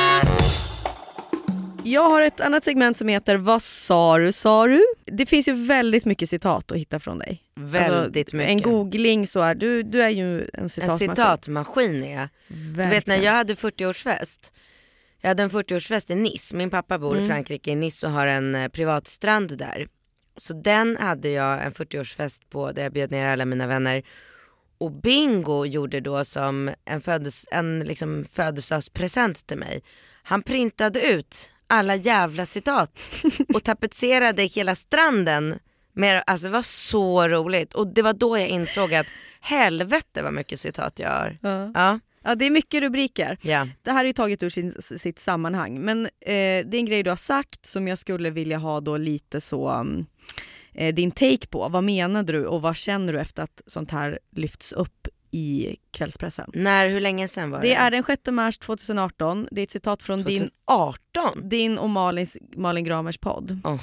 Jag 1.83 2.09
har 2.09 2.21
ett 2.21 2.39
annat 2.39 2.63
segment 2.63 2.97
som 2.97 3.07
heter 3.07 3.35
Vad 3.37 3.61
sa 3.61 4.17
du 4.17 4.31
sa 4.31 4.67
du? 4.67 4.81
Det 5.05 5.25
finns 5.25 5.47
ju 5.47 5.53
väldigt 5.53 6.05
mycket 6.05 6.29
citat 6.29 6.71
att 6.71 6.77
hitta 6.77 6.99
från 6.99 7.19
dig. 7.19 7.43
Väldigt 7.55 8.27
Alltså, 8.27 8.35
mycket. 8.35 8.51
En 8.51 8.61
googling 8.61 9.27
så 9.27 9.39
är 9.39 9.55
du, 9.55 9.83
du 9.83 10.01
är 10.01 10.09
ju 10.09 10.41
en 10.41 10.49
En 10.53 10.69
citatmaskin. 10.69 11.09
citatmaskin 11.09 12.03
är 12.03 12.13
jag. 12.19 12.27
Du 12.47 12.55
vet 12.71 12.77
när 12.77 12.89
Verkligen. 12.91 13.23
jag 13.23 13.31
hade 13.31 13.53
40-årsfest. 13.53 14.53
Jag 15.21 15.27
hade 15.27 15.43
en 15.43 15.49
40-årsfest 15.49 16.11
i 16.11 16.15
Nice. 16.15 16.55
Min 16.55 16.69
pappa 16.69 16.99
bor 16.99 17.11
Mm. 17.13 17.25
i 17.25 17.27
Frankrike 17.27 17.71
i 17.71 17.75
Nice 17.75 18.07
och 18.07 18.13
har 18.13 18.27
en 18.27 18.55
eh, 18.55 18.67
privatstrand 18.67 19.57
där. 19.57 19.87
Så 20.37 20.53
den 20.53 20.97
hade 20.97 21.29
jag 21.29 21.65
en 21.65 21.71
40-årsfest 21.71 22.41
på 22.49 22.71
där 22.71 22.83
jag 22.83 22.93
bjöd 22.93 23.11
ner 23.11 23.27
alla 23.27 23.45
mina 23.45 23.67
vänner. 23.67 24.03
Och 24.77 24.91
Bingo 24.91 25.65
gjorde 25.65 25.99
då 25.99 26.25
som 26.25 26.71
en, 26.85 27.01
födes, 27.01 27.45
en 27.51 27.79
liksom 27.79 28.25
födelsedagspresent 28.31 29.47
till 29.47 29.57
mig. 29.57 29.83
Han 30.23 30.41
printade 30.41 31.01
ut 31.01 31.51
alla 31.71 31.95
jävla 31.95 32.45
citat 32.45 33.11
och 33.53 33.63
tapetserade 33.63 34.43
hela 34.43 34.75
stranden. 34.75 35.59
Med, 35.93 36.23
alltså 36.27 36.47
det 36.47 36.53
var 36.53 36.61
så 36.61 37.27
roligt 37.27 37.73
och 37.73 37.87
det 37.87 38.01
var 38.01 38.13
då 38.13 38.37
jag 38.37 38.47
insåg 38.47 38.93
att 38.93 39.07
helvete 39.41 40.23
vad 40.23 40.33
mycket 40.33 40.59
citat 40.59 40.99
jag 40.99 41.09
har. 41.09 41.37
Ja. 41.41 41.71
Ja, 41.73 41.99
Ja, 42.23 42.35
det 42.35 42.45
är 42.45 42.49
mycket 42.51 42.81
rubriker. 42.81 43.37
ja. 43.41 43.67
Det 43.81 43.91
här 43.91 44.03
är 44.03 44.07
ju 44.07 44.13
taget 44.13 44.43
ur 44.43 44.49
sin, 44.49 44.71
sitt 44.81 45.19
sammanhang 45.19 45.79
men 45.81 46.05
eh, 46.05 46.09
det 46.65 46.73
är 46.73 46.75
en 46.75 46.85
grej 46.85 47.03
du 47.03 47.09
har 47.09 47.17
sagt 47.17 47.65
som 47.65 47.87
jag 47.87 47.97
skulle 47.97 48.29
vilja 48.29 48.57
ha 48.57 48.81
då 48.81 48.97
lite 48.97 49.41
så 49.41 49.69
um, 49.69 50.05
eh, 50.73 50.93
din 50.93 51.11
take 51.11 51.47
på. 51.47 51.69
Vad 51.69 51.83
menade 51.83 52.33
du 52.33 52.45
och 52.45 52.61
vad 52.61 52.75
känner 52.75 53.13
du 53.13 53.19
efter 53.19 53.43
att 53.43 53.61
sånt 53.65 53.91
här 53.91 54.19
lyfts 54.35 54.73
upp 54.73 55.07
i 55.31 55.75
kvällspressen. 55.91 56.51
När, 56.53 56.89
hur 56.89 56.99
länge 56.99 57.27
sedan 57.27 57.51
var 57.51 57.61
det? 57.61 57.67
Det 57.67 57.73
är 57.75 57.91
den 57.91 58.03
6 58.03 58.21
mars 58.31 58.57
2018. 58.57 59.47
Det 59.51 59.61
är 59.61 59.63
ett 59.63 59.71
citat 59.71 60.03
från 60.03 60.23
din, 60.23 60.49
2018? 60.67 61.49
din 61.49 61.77
och 61.77 61.89
Malins, 61.89 62.37
Malin 62.55 62.85
Gramers 62.85 63.17
podd. 63.17 63.59
Oh, 63.63 63.81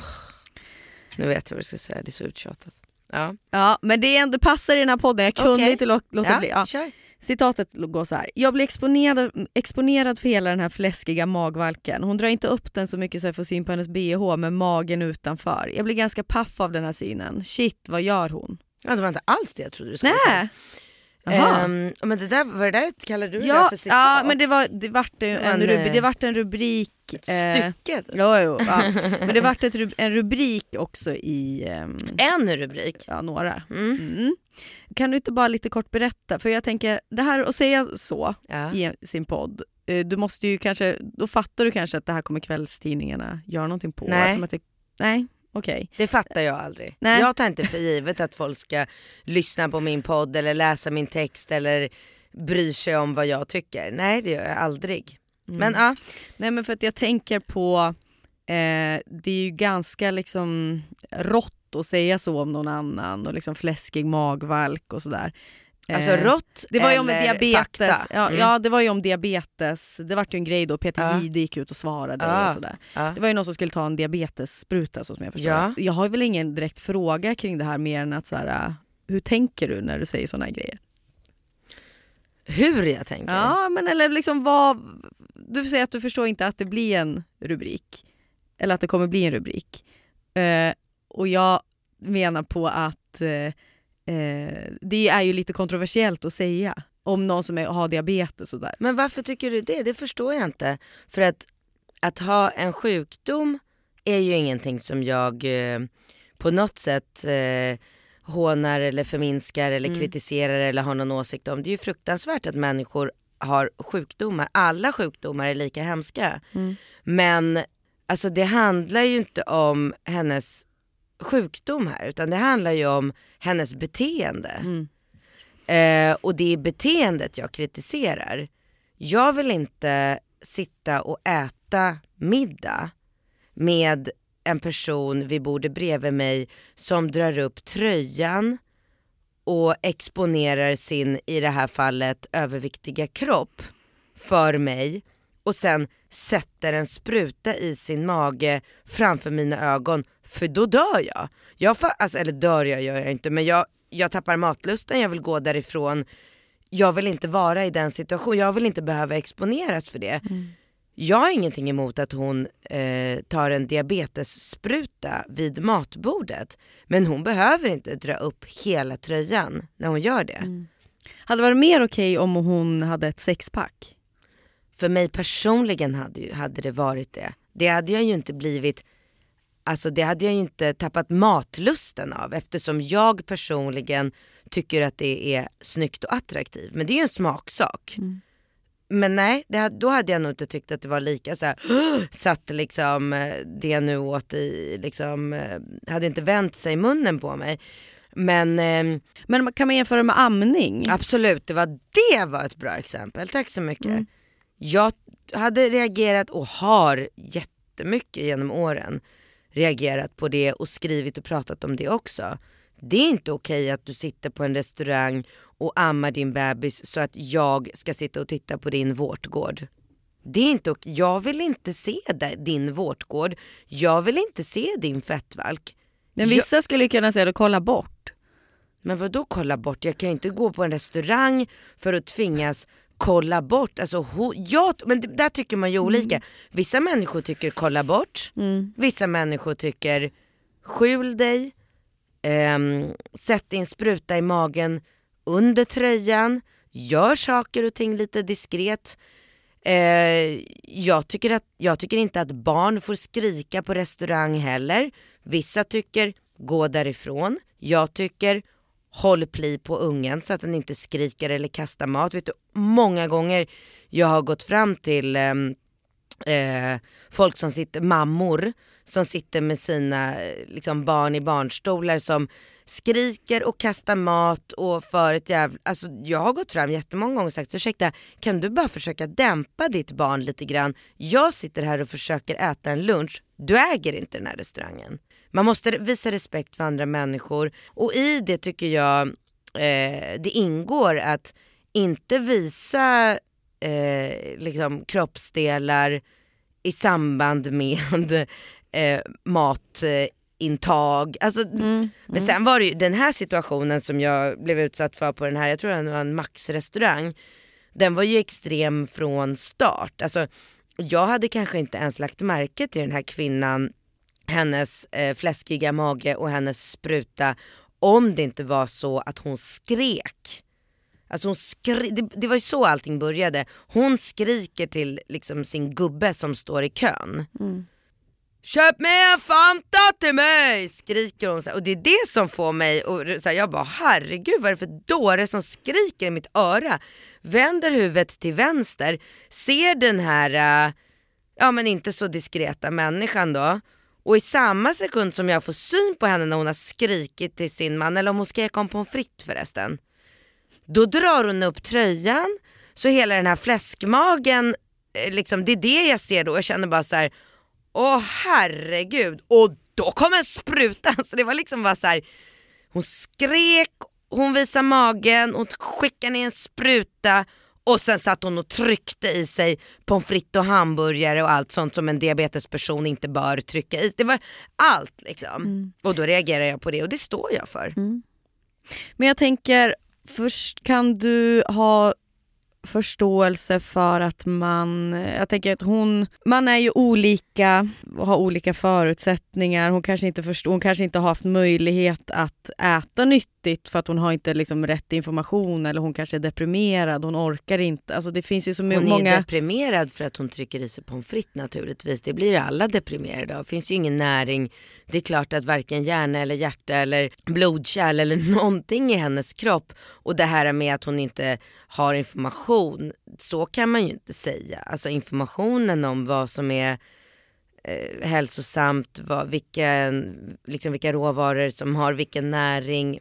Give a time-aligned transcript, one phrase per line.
[1.16, 2.74] nu vet jag vad jag ska säga, det är så uttjatat.
[3.12, 5.24] Ja, Ja, men det är ändå passar i den här podden.
[5.24, 5.72] Jag kunde Okej.
[5.72, 6.48] inte lå- låta ja, bli.
[6.48, 6.66] Ja.
[6.66, 6.90] kör.
[7.20, 8.30] Citatet går så här.
[8.34, 12.02] Jag blir exponerad, exponerad för hela den här fläskiga magvalken.
[12.02, 14.52] Hon drar inte upp den så mycket så jag får syn på hennes bh med
[14.52, 15.72] magen utanför.
[15.76, 17.44] Jag blir ganska paff av den här synen.
[17.44, 18.58] Shit, vad gör hon?
[18.82, 20.36] Ja, det var inte alls det jag trodde du skulle säga.
[20.38, 20.48] Nej!
[21.34, 23.96] Ehm, men det där, var det där kallar du det ja, för citat?
[23.96, 26.90] ja, men det, var, det, vart en, Men, rubrik, eh, det vart en rubrik.
[27.12, 28.02] Ett eh, stycke?
[28.02, 28.14] typ.
[28.14, 28.82] Jo, jo, ja.
[29.20, 33.04] Men det vart ett, en rubrik också i ehm, En rubrik?
[33.06, 33.62] ja, några.
[33.70, 33.90] Mm.
[33.92, 34.36] Mm.
[34.96, 36.38] Kan du inte bara lite kort berätta?
[36.38, 38.72] För jag tänker, det här att säga så Ja.
[38.72, 42.22] i sin podd, eh, du måste ju kanske, då fattar du kanske att det här
[42.22, 44.06] kommer kvällstidningarna göra någonting på.
[44.08, 44.34] Nej.
[44.34, 44.60] Som att det,
[45.00, 45.26] nej,
[45.58, 45.90] okej.
[45.96, 46.96] Det fattar jag aldrig.
[46.98, 47.20] Nej.
[47.20, 48.86] Jag tar inte för givet att folk ska
[49.22, 51.88] lyssna på min podd eller läsa min text eller
[52.32, 53.90] bry sig om vad jag tycker.
[53.90, 55.18] Nej det gör jag aldrig.
[55.48, 55.58] Mm.
[55.58, 55.96] Men ja,
[56.36, 57.94] Nej men för att jag tänker på,
[58.46, 63.54] eh, det är ju ganska liksom rått att säga så om någon annan och liksom
[63.54, 65.32] fläskig magvalk och sådär.
[65.94, 67.52] Alltså Eh, rått Det var ju om diabetes.
[67.56, 68.06] fakta.
[68.10, 68.38] Ja, Mm.
[68.38, 70.00] ja det var ju om diabetes.
[70.04, 71.20] Det var ju en grej då, Peter Ja.
[71.20, 72.46] Jihde gick ut och svarade Ja.
[72.46, 72.76] och sådär.
[72.94, 73.12] Ja.
[73.14, 75.74] Det var ju någon som skulle ta en diabetesspruta så som jag förstår Ja.
[75.76, 78.72] Jag har väl ingen direkt fråga kring det här mer än att så här, äh,
[79.08, 80.78] hur tänker du när du säger sådana grejer?
[82.44, 83.34] Hur jag tänker?
[83.34, 84.78] Ja men eller liksom vad,
[85.34, 88.06] du säger att du förstår inte att det blir en rubrik.
[88.58, 89.84] Eller att det kommer bli en rubrik.
[90.34, 90.72] Eh,
[91.08, 91.62] och jag
[91.98, 93.52] menar på att eh,
[94.08, 98.60] eh, det är ju lite kontroversiellt att säga om någon som är, har diabetes och
[98.60, 98.74] där.
[98.78, 99.82] Men varför tycker du det?
[99.82, 100.78] Det förstår jag inte.
[101.08, 101.46] För att,
[102.00, 103.58] att ha en sjukdom
[104.04, 105.80] är ju ingenting som jag eh,
[106.38, 107.78] på något sätt eh,
[108.22, 110.00] hånar eller förminskar eller Mm.
[110.00, 111.62] kritiserar eller har någon åsikt om.
[111.62, 114.48] Det är ju fruktansvärt att människor har sjukdomar.
[114.52, 116.40] Alla sjukdomar är lika hemska.
[116.54, 116.76] Mm.
[117.04, 117.58] Men
[118.06, 120.66] alltså det handlar ju inte om hennes
[121.20, 124.48] sjukdom här utan det handlar ju om hennes beteende.
[124.48, 124.88] Mm.
[125.66, 128.48] Eh, och det är beteendet jag kritiserar.
[128.96, 132.90] Jag vill inte sitta och äta middag
[133.54, 134.10] med
[134.44, 138.58] en person vid bordet bredvid mig som drar upp tröjan
[139.44, 143.62] och exponerar sin, i det här fallet, överviktiga kropp
[144.16, 145.02] för mig
[145.42, 151.28] och sen sätter en spruta i sin mage framför mina ögon, för då dör jag.
[151.56, 155.08] jag fa- alltså, eller dör jag gör jag inte, men jag, jag tappar matlusten, jag
[155.08, 156.04] vill gå därifrån.
[156.70, 160.20] Jag vill inte vara i den situationen, jag vill inte behöva exponeras för det.
[160.94, 166.58] Jag har ingenting emot att hon eh, tar en diabetesspruta vid matbordet.
[166.86, 170.66] Men hon behöver inte dra upp hela tröjan när hon gör det.
[171.24, 173.94] Hade det varit mer okej om hon hade ett sexpack?
[174.78, 177.32] För mig personligen hade, hade det varit det.
[177.52, 178.84] Det hade jag ju inte blivit,
[179.64, 184.12] alltså det hade jag ju inte tappat matlusten av eftersom jag personligen
[184.50, 186.74] tycker att det är snyggt och attraktivt.
[186.74, 187.96] Men det är ju en smaksak.
[188.90, 191.56] Men nej, det, då hade jag nog inte tyckt att det var lika så här,
[192.10, 197.18] satt liksom eh, det nu åt i, liksom, eh, hade inte vänt sig i munnen
[197.18, 197.58] på mig.
[198.12, 200.86] Men ehm, Men kan man jämföra med amning?
[200.90, 203.28] Absolut, det var, det var ett bra exempel.
[203.28, 204.06] Tack så mycket.
[204.58, 204.92] Jag
[205.32, 209.00] hade reagerat och har jättemycket genom åren
[209.50, 212.38] reagerat på det och skrivit och pratat om det också.
[212.80, 217.00] Det är inte okej att du sitter på en restaurang och ammar din bebis så
[217.00, 219.66] att jag ska sitta och titta på din vårtgård.
[220.22, 220.92] Det är inte okej.
[220.92, 222.00] Jag vill inte se
[222.38, 223.34] din vårtgård.
[223.66, 225.76] Jag vill inte se din fettvalk.
[226.14, 228.12] Men vissa skulle ju kunna säga att kolla bort.
[228.82, 229.84] Men vad då kolla bort?
[229.84, 232.66] Jag kan ju inte gå på en restaurang för att tvingas
[232.98, 233.78] kolla bort.
[233.78, 236.20] Alltså, ho- jag, men det- där tycker man ju olika.
[236.50, 238.32] Vissa människor tycker kolla bort.
[238.76, 240.10] Vissa människor tycker
[240.62, 241.52] skjul dig.
[242.22, 244.80] ehm, sätt din spruta i magen
[245.26, 246.40] under tröjan.
[246.70, 248.98] Gör saker och ting lite diskret.
[249.64, 254.90] Eh, jag, tycker att, jag tycker inte att barn får skrika på restaurang heller.
[255.24, 257.38] Vissa tycker gå därifrån.
[257.58, 258.42] Jag tycker
[258.90, 262.14] håll pli på ungen så att den inte skriker eller kastar mat.
[262.14, 263.46] Vet du, många gånger
[263.88, 265.54] jag har gått fram till ehm,
[266.26, 268.52] eh, folk som sitter, mammor
[268.84, 272.28] som sitter med sina eh, liksom, barn i barnstolar som
[272.64, 275.58] skriker och kastar mat och för ett jävla...
[275.62, 279.68] Alltså, jag har gått fram jättemånga gånger och sagt ursäkta kan du bara försöka dämpa
[279.68, 280.74] ditt barn lite grann?
[280.96, 284.98] Jag sitter här och försöker äta en lunch, du äger inte den här restaurangen.
[285.30, 289.08] Man måste visa respekt för andra människor och i det tycker jag
[289.54, 291.34] eh, det ingår att
[291.72, 293.18] inte visa
[293.60, 296.00] eh, liksom kroppsdelar
[296.62, 298.12] i samband med
[298.72, 301.16] eh, matintag.
[301.20, 301.90] Alltså, Mm.
[302.06, 305.36] Men sen var det ju den här situationen som jag blev utsatt för på den
[305.36, 307.14] här, jag tror det var en Max-restaurang.
[307.74, 310.02] Den var ju extrem från start.
[310.02, 310.26] Alltså,
[310.76, 313.72] jag hade kanske inte ens lagt märke till den här kvinnan,
[314.28, 317.36] hennes eh, fläskiga mage och hennes spruta
[317.80, 320.42] om det inte var så att hon skrek.
[321.10, 323.44] Alltså hon skri- det, det var ju så allting började.
[323.66, 327.26] Hon skriker till liksom sin gubbe som står i kön.
[328.42, 330.68] Köp med en Fanta till mig!
[330.68, 331.56] Skriker hon så här.
[331.56, 334.54] Och det är det som får mig och så här, jag bara herregud vad är
[334.54, 336.80] det för dåre som skriker i mitt öra?
[337.22, 338.98] Vänder huvudet till vänster,
[339.28, 340.72] ser den här, äh,
[341.36, 343.60] ja men inte så diskreta människan då.
[344.08, 347.50] Och i samma sekund som jag får syn på henne när hon har skrikit till
[347.50, 349.78] sin man, eller om hon skrek om pommes frites förresten.
[350.66, 352.38] Då drar hon upp tröjan
[352.74, 354.54] så hela den här fläskmagen,
[354.94, 356.36] eh, liksom, det är det jag ser då.
[356.36, 357.12] Jag känner bara så här,
[357.72, 359.20] åh herregud.
[359.28, 360.94] Och då kom en spruta.
[361.04, 362.02] Så det var liksom bara så här,
[362.72, 363.72] hon skrek,
[364.10, 367.24] hon visade magen, hon skickade ner en spruta
[367.68, 371.74] och sen satt hon och tryckte i sig pommes frites och hamburgare och allt sånt
[371.74, 373.94] som en diabetesperson inte bör trycka i sig.
[373.96, 374.18] Det var
[374.56, 375.72] allt liksom.
[375.82, 377.72] Och då reagerar jag på det och det står jag för.
[378.96, 379.74] Men jag tänker,
[380.08, 381.94] först kan du ha
[382.66, 388.54] förståelse för att man, jag tänker att hon, man är ju olika och har olika
[388.54, 389.70] förutsättningar.
[389.70, 393.88] Hon kanske inte förstår, hon kanske inte har haft möjlighet att äta nyttigt för att
[393.88, 397.94] hon har inte liksom rätt information eller hon kanske är deprimerad, hon orkar inte.
[397.94, 399.16] Alltså det finns ju så Hon är många...
[399.16, 402.02] deprimerad för att hon trycker i sig pommes frites naturligtvis.
[402.02, 403.44] Det blir alla deprimerade av.
[403.44, 404.52] Det finns ju ingen näring.
[404.86, 409.72] Det är klart att varken hjärna eller hjärta eller blodkärl eller någonting i hennes kropp.
[409.80, 411.38] Och det här med att hon inte
[411.68, 412.47] har information.
[413.18, 414.58] Så kan man ju inte säga.
[414.58, 416.78] Alltså informationen om vad som är
[417.64, 419.92] eh, hälsosamt, vad, vilka,
[420.46, 423.00] liksom vilka råvaror som har vilken näring.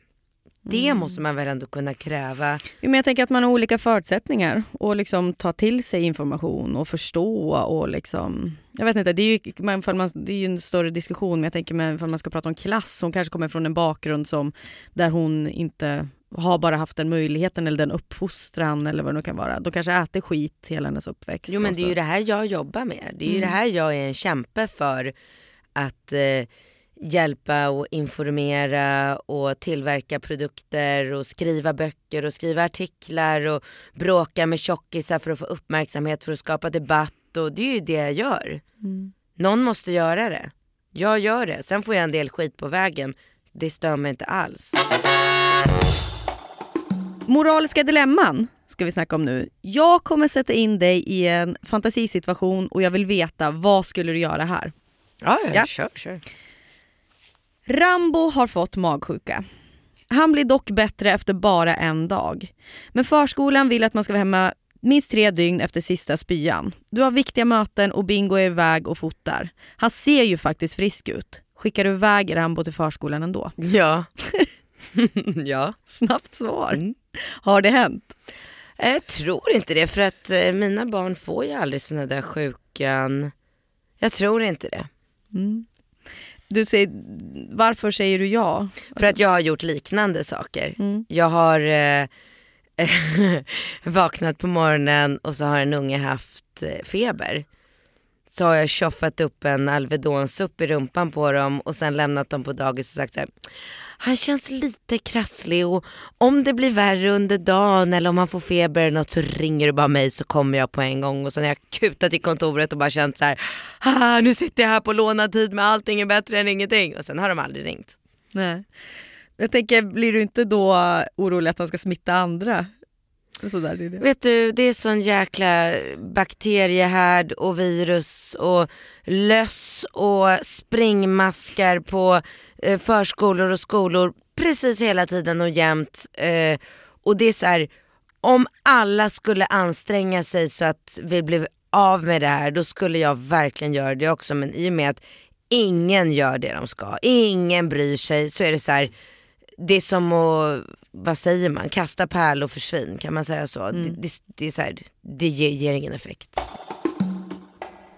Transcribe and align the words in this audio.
Det 0.70 0.94
måste 0.94 1.22
man 1.22 1.36
väl 1.36 1.48
ändå 1.48 1.66
kunna 1.66 1.94
kräva. 1.94 2.60
Men 2.82 2.94
jag 2.94 3.06
tänker 3.06 3.24
att 3.24 3.30
man 3.30 3.44
har 3.44 3.52
olika 3.52 3.78
förutsättningar 3.78 4.64
och 4.72 4.96
liksom 4.96 5.34
ta 5.34 5.54
till 5.54 5.84
sig 5.84 6.02
information 6.02 6.76
och 6.76 6.88
förstå 6.88 7.50
och 7.50 7.90
liksom... 7.90 8.58
Jag 8.72 8.86
vet 8.86 8.96
inte, 8.96 9.14
det 9.14 9.22
är 9.22 9.40
ju, 9.48 9.54
man, 9.58 9.82
det 10.14 10.34
är 10.34 10.38
ju 10.38 10.46
en 10.46 10.62
större 10.62 10.90
diskussion 10.90 11.40
men 11.40 11.44
jag 11.44 11.54
tänker 11.54 11.76
med, 11.76 12.00
för 12.00 12.08
man 12.08 12.20
ska 12.20 12.30
prata 12.30 12.50
om 12.50 12.56
klass, 12.56 13.02
hon 13.02 13.12
kanske 13.12 13.32
kommer 13.32 13.48
från 13.48 13.66
en 13.66 13.74
bakgrund 13.74 14.28
som 14.28 14.52
där 14.94 15.10
hon 15.10 15.48
inte 15.50 16.08
har 16.38 16.58
bara 16.58 16.78
haft 16.78 16.98
den 16.98 17.10
möjligheten 17.10 17.68
eller 17.68 17.78
den 17.78 17.92
uppfostran 17.92 18.88
eller 18.88 19.04
vad 19.04 19.14
det 19.14 19.18
nu 19.18 19.22
kan 19.22 19.36
vara. 19.36 19.60
Då 19.60 19.72
kanske 19.72 19.94
äter 19.94 20.22
skit 20.22 20.66
hela 20.68 20.88
hennes 20.88 21.08
uppväxt. 21.08 21.54
Jo 21.54 21.60
men 21.62 21.74
det 21.74 21.82
är 21.82 21.88
ju 21.88 21.96
det 21.96 22.02
här 22.02 22.24
jag 22.28 22.46
jobbar 22.46 22.86
med. 22.86 23.16
Det 23.20 23.26
är 23.26 23.30
ju 23.30 23.38
Mm. 23.38 23.50
det 23.50 23.56
här 23.56 23.66
jag 23.66 23.96
är 23.96 24.08
en 24.08 24.14
kämpe 24.14 24.68
för. 24.68 25.14
Att 25.74 26.14
eh, 26.14 26.48
hjälpa 27.02 27.70
och 27.70 27.88
informera 27.92 29.18
och 29.18 29.60
tillverka 29.60 30.20
produkter 30.20 31.14
och 31.14 31.26
skriva 31.26 31.74
böcker 31.74 32.26
och 32.26 32.34
skriva 32.34 32.64
artiklar 32.64 33.46
och 33.48 33.64
bråka 33.94 34.46
med 34.46 34.60
tjockisar 34.60 35.20
för 35.20 35.32
att 35.32 35.40
få 35.40 35.46
uppmärksamhet 35.46 36.24
för 36.24 36.32
att 36.32 36.40
skapa 36.40 36.70
debatt. 36.70 37.14
Och 37.38 37.52
det 37.54 37.62
är 37.62 37.74
ju 37.74 37.80
det 37.80 37.94
jag 37.94 38.14
gör. 38.14 38.62
Mm. 38.84 39.14
Någon 39.36 39.64
måste 39.64 39.92
göra 39.92 40.30
det. 40.30 40.52
Jag 40.92 41.20
gör 41.20 41.46
det. 41.46 41.64
Sen 41.64 41.82
får 41.82 41.96
jag 41.96 42.04
en 42.04 42.12
del 42.12 42.30
skit 42.30 42.58
på 42.58 42.68
vägen. 42.68 43.14
Det 43.52 43.70
stör 43.70 43.98
mig 43.98 44.10
inte 44.10 44.26
alls. 44.26 44.74
Moraliska 47.28 47.84
dilemman 47.84 48.48
ska 48.68 48.86
vi 48.86 48.92
snacka 48.92 49.16
om 49.16 49.26
nu. 49.26 49.50
Jag 49.62 50.04
kommer 50.04 50.28
sätta 50.28 50.54
in 50.54 50.80
dig 50.80 51.00
i 51.00 51.28
en 51.28 51.58
fantasisituation 51.64 52.68
och 52.68 52.82
jag 52.82 52.92
vill 52.92 53.06
veta 53.06 53.52
vad 53.52 53.86
skulle 53.86 54.12
du 54.12 54.20
göra 54.20 54.46
här? 54.46 54.74
Ja, 55.22 55.40
ja, 55.54 55.66
kör, 55.66 55.90
kör. 55.96 56.20
Rambo 57.66 58.30
har 58.30 58.48
fått 58.48 58.76
magsjuka. 58.76 59.44
Han 60.08 60.32
blir 60.32 60.44
dock 60.46 60.72
bättre 60.72 61.12
efter 61.12 61.34
bara 61.34 61.76
en 61.76 62.08
dag. 62.08 62.54
Men 62.90 63.04
förskolan 63.04 63.70
vill 63.70 63.84
att 63.84 63.94
man 63.94 64.04
ska 64.04 64.14
vara 64.14 64.20
hemma 64.20 64.54
minst 64.82 65.12
tre 65.12 65.32
dygn 65.32 65.62
efter 65.62 65.82
sista 65.82 66.18
spyan. 66.18 66.72
Du 66.90 67.02
har 67.02 67.12
viktiga 67.12 67.46
möten 67.46 67.92
och 67.92 68.06
Bingo 68.06 68.36
är 68.36 68.46
iväg 68.46 68.88
och 68.88 68.98
fotar. 68.98 69.50
Han 69.76 69.90
ser 69.90 70.24
ju 70.24 70.38
faktiskt 70.38 70.76
frisk 70.76 71.10
ut. 71.10 71.42
Skickar 71.58 71.84
du 71.84 71.90
iväg 71.90 72.36
Rambo 72.36 72.64
till 72.64 72.74
förskolan 72.74 73.24
ändå? 73.24 73.52
Ja. 73.56 74.06
ja. 75.46 75.74
Snabbt 75.86 76.36
svar. 76.36 76.74
Mm. 76.74 76.96
Har 77.42 77.62
det 77.62 77.70
hänt? 77.70 78.14
Jag 78.78 79.08
tror 79.08 79.52
inte 79.52 79.74
det 79.74 79.88
för 79.88 80.02
att 80.02 80.30
eh, 80.30 80.54
mina 80.54 80.86
barn 80.86 81.16
får 81.16 81.46
ju 81.46 81.52
aldrig 81.52 81.82
såna 81.82 82.06
där 82.06 82.22
sjukan. 82.22 83.32
Jag 84.00 84.12
tror 84.12 84.42
inte 84.42 84.70
det. 84.70 84.88
Du 86.48 86.66
säger, 86.66 86.90
varför 87.56 87.92
säger 87.92 88.20
du 88.20 88.28
ja? 88.28 88.68
För 88.96 89.08
att 89.08 89.20
jag 89.20 89.30
har 89.30 89.40
gjort 89.40 89.64
liknande 89.64 90.24
saker. 90.24 90.76
Mm. 90.80 91.06
Jag 91.10 91.30
har 91.30 91.60
eh, 91.60 92.08
vaknat 93.84 94.38
på 94.38 94.48
morgonen 94.48 95.18
och 95.18 95.36
så 95.36 95.46
har 95.46 95.60
en 95.60 95.74
unge 95.74 95.98
haft 95.98 96.64
eh, 96.64 96.84
feber. 96.84 97.46
Så 98.30 98.46
har 98.46 98.56
jag 98.56 98.70
tjoffat 98.70 99.20
upp 99.20 99.46
en 99.46 99.70
Alvedonsupp 99.70 100.62
i 100.62 100.68
rumpan 100.68 101.12
på 101.12 101.32
dem 101.32 101.62
och 101.62 101.76
sen 101.76 101.98
lämnat 101.98 102.30
dem 102.30 102.44
på 102.44 102.54
dagis 102.54 102.92
och 102.92 102.96
sagt 102.96 103.14
så 103.14 103.20
här. 103.20 103.30
Han 104.00 104.16
känns 104.16 104.50
lite 104.52 104.98
krasslig 104.98 105.68
och 105.68 105.86
om 106.18 106.44
det 106.44 106.54
blir 106.54 106.72
värre 106.72 107.10
under 107.10 107.38
dagen 107.38 107.94
eller 107.94 108.10
om 108.10 108.18
han 108.18 108.28
får 108.28 108.40
feber 108.40 108.82
eller 108.82 109.00
något 109.00 109.10
så 109.10 109.22
ringer 109.22 109.68
du 109.68 109.74
bara 109.74 109.88
mig 109.88 110.12
så 110.12 110.24
kommer 110.24 110.58
jag 110.58 110.72
på 110.72 110.82
en 110.82 111.02
gång. 111.02 111.26
Och 111.26 111.34
sen 111.34 111.44
har 111.44 111.48
jag 111.48 111.58
kutat 111.80 112.14
i 112.14 112.20
kontoret 112.20 112.72
och 112.72 112.78
bara 112.78 112.90
känt 112.90 113.18
så 113.18 113.26
här. 113.26 113.40
Ah, 113.80 114.20
nu 114.22 114.34
sitter 114.34 114.64
jag 114.64 114.70
här 114.70 114.80
på 114.80 114.94
lånad 114.94 115.32
tid 115.32 115.54
med 115.54 115.66
allting 115.66 116.02
är 116.02 116.06
bättre 116.06 116.40
än 116.40 116.48
ingenting. 116.48 116.98
Och 116.98 117.06
sen 117.06 117.20
har 117.20 117.30
de 117.30 117.40
aldrig 117.40 117.66
ringt. 117.66 117.98
Nej. 118.32 118.64
Jag 119.38 119.52
tänker, 119.52 119.82
blir 119.82 120.14
du 120.14 120.22
inte 120.22 120.44
då 120.44 120.76
orolig 121.16 121.50
att 121.50 121.60
han 121.60 121.68
ska 121.68 121.78
smitta 121.78 122.14
andra? 122.14 122.66
Sådär, 123.42 123.76
det 123.76 123.86
är 123.86 123.90
det. 123.90 123.98
Vet 123.98 124.22
du, 124.22 124.52
det 124.52 124.64
är 124.64 124.74
sån 124.74 125.02
jäkla 125.02 125.74
bakteriehärd 125.98 127.32
och 127.32 127.60
virus 127.60 128.34
och 128.40 128.72
löss 129.04 129.86
och 129.94 130.28
springmaskar 130.42 131.80
på 131.80 132.22
eh, 132.58 132.80
förskolor 132.80 133.52
och 133.52 133.60
skolor 133.60 134.14
precis 134.38 134.82
hela 134.82 135.06
tiden 135.06 135.42
och 135.42 135.50
jämt. 135.50 136.06
Eh, 136.14 136.60
och 137.04 137.18
det 137.18 137.26
är 137.26 137.34
så 137.34 137.46
här, 137.46 137.68
om 138.22 138.48
alla 138.64 139.10
skulle 139.10 139.46
anstränga 139.46 140.24
sig 140.24 140.50
så 140.50 140.66
att 140.66 141.00
vi 141.04 141.24
blev 141.24 141.48
av 141.70 142.04
med 142.04 142.22
det 142.22 142.28
här 142.28 142.52
då 142.52 142.64
skulle 142.64 142.98
jag 143.00 143.18
verkligen 143.18 143.74
göra 143.74 143.96
det 143.96 144.10
också. 144.10 144.36
Men 144.36 144.54
i 144.54 144.70
och 144.70 144.74
med 144.74 144.90
att 144.90 145.04
ingen 145.50 146.12
gör 146.12 146.38
det 146.38 146.54
de 146.54 146.68
ska, 146.68 146.98
ingen 147.02 147.70
bryr 147.70 147.98
sig 147.98 148.30
så 148.30 148.44
är 148.44 148.52
det 148.52 148.60
så 148.60 148.72
här, 148.72 148.88
det 149.58 149.74
är 149.74 149.82
som 149.82 150.14
att, 150.14 150.64
vad 150.92 151.18
säger 151.18 151.50
man, 151.50 151.70
kasta 151.70 152.08
pärlor 152.08 152.48
för 152.48 152.60
svin, 152.60 152.98
kan 152.98 153.14
man 153.14 153.26
säga 153.26 153.48
så? 153.48 153.72
Det, 153.72 153.90
det, 153.90 154.10
det, 154.26 154.46
är 154.46 154.52
så 154.52 154.62
här, 154.62 154.76
det 155.02 155.28
ger, 155.28 155.50
ger 155.50 155.74
ingen 155.74 155.94
effekt. 155.94 156.40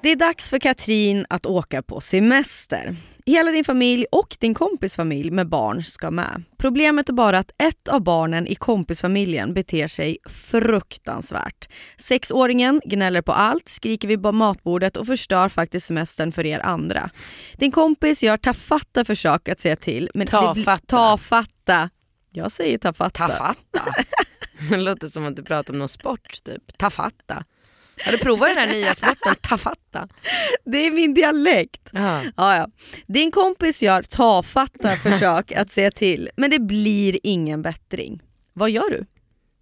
Det 0.01 0.09
är 0.09 0.15
dags 0.15 0.49
för 0.49 0.59
Katrin 0.59 1.25
att 1.29 1.45
åka 1.45 1.81
på 1.81 2.01
semester. 2.01 2.95
Hela 3.25 3.51
din 3.51 3.63
familj 3.63 4.05
och 4.11 4.37
din 4.39 4.53
kompis 4.53 4.95
familj 4.95 5.31
med 5.31 5.49
barn 5.49 5.83
ska 5.83 6.11
med. 6.11 6.43
Problemet 6.57 7.09
är 7.09 7.13
bara 7.13 7.39
att 7.39 7.51
ett 7.57 7.87
av 7.87 8.03
barnen 8.03 8.47
i 8.47 8.55
kompisfamiljen 8.55 9.53
beter 9.53 9.87
sig 9.87 10.17
fruktansvärt. 10.25 11.69
Sexåringen 11.97 12.81
gnäller 12.85 13.21
på 13.21 13.31
allt, 13.31 13.69
skriker 13.69 14.07
vid 14.07 14.19
matbordet 14.19 14.97
och 14.97 15.07
förstör 15.07 15.49
faktiskt 15.49 15.87
semestern 15.87 16.31
för 16.31 16.45
er 16.45 16.59
andra. 16.59 17.09
Din 17.57 17.71
kompis 17.71 18.23
gör 18.23 18.37
tafatta 18.37 19.05
försök 19.05 19.49
att 19.49 19.59
säga 19.59 19.75
till. 19.75 20.09
Men 20.13 20.27
Tafatta. 20.27 20.85
Tafatta. 20.85 21.89
Jag 22.31 22.51
säger 22.51 22.77
tafatta. 22.77 23.27
Tafatta. 23.27 23.81
Det 24.69 24.77
låter 24.77 25.07
som 25.07 25.25
att 25.25 25.35
du 25.35 25.43
pratar 25.43 25.73
om 25.73 25.79
någon 25.79 25.89
sport 25.89 26.43
typ. 26.43 26.77
Tafatta. 26.77 27.45
Har 28.05 28.11
du 28.11 28.17
provat 28.17 28.49
den 28.49 28.57
här 28.57 28.67
nya 28.73 28.95
sporten 28.95 29.35
tafatta? 29.41 30.07
Det 30.65 30.77
är 30.77 30.91
min 30.91 31.13
dialekt. 31.13 31.81
Ja. 31.91 32.21
Ja, 32.37 32.55
ja. 32.55 32.67
Din 33.07 33.31
kompis 33.31 33.83
gör 33.83 34.01
tafatta 34.01 34.95
försök 35.03 35.51
att 35.51 35.71
säga 35.71 35.91
till 35.91 36.29
men 36.37 36.49
det 36.49 36.59
blir 36.59 37.19
ingen 37.23 37.61
bättring. 37.61 38.21
Vad 38.53 38.69
gör 38.69 38.89
du? 38.89 39.05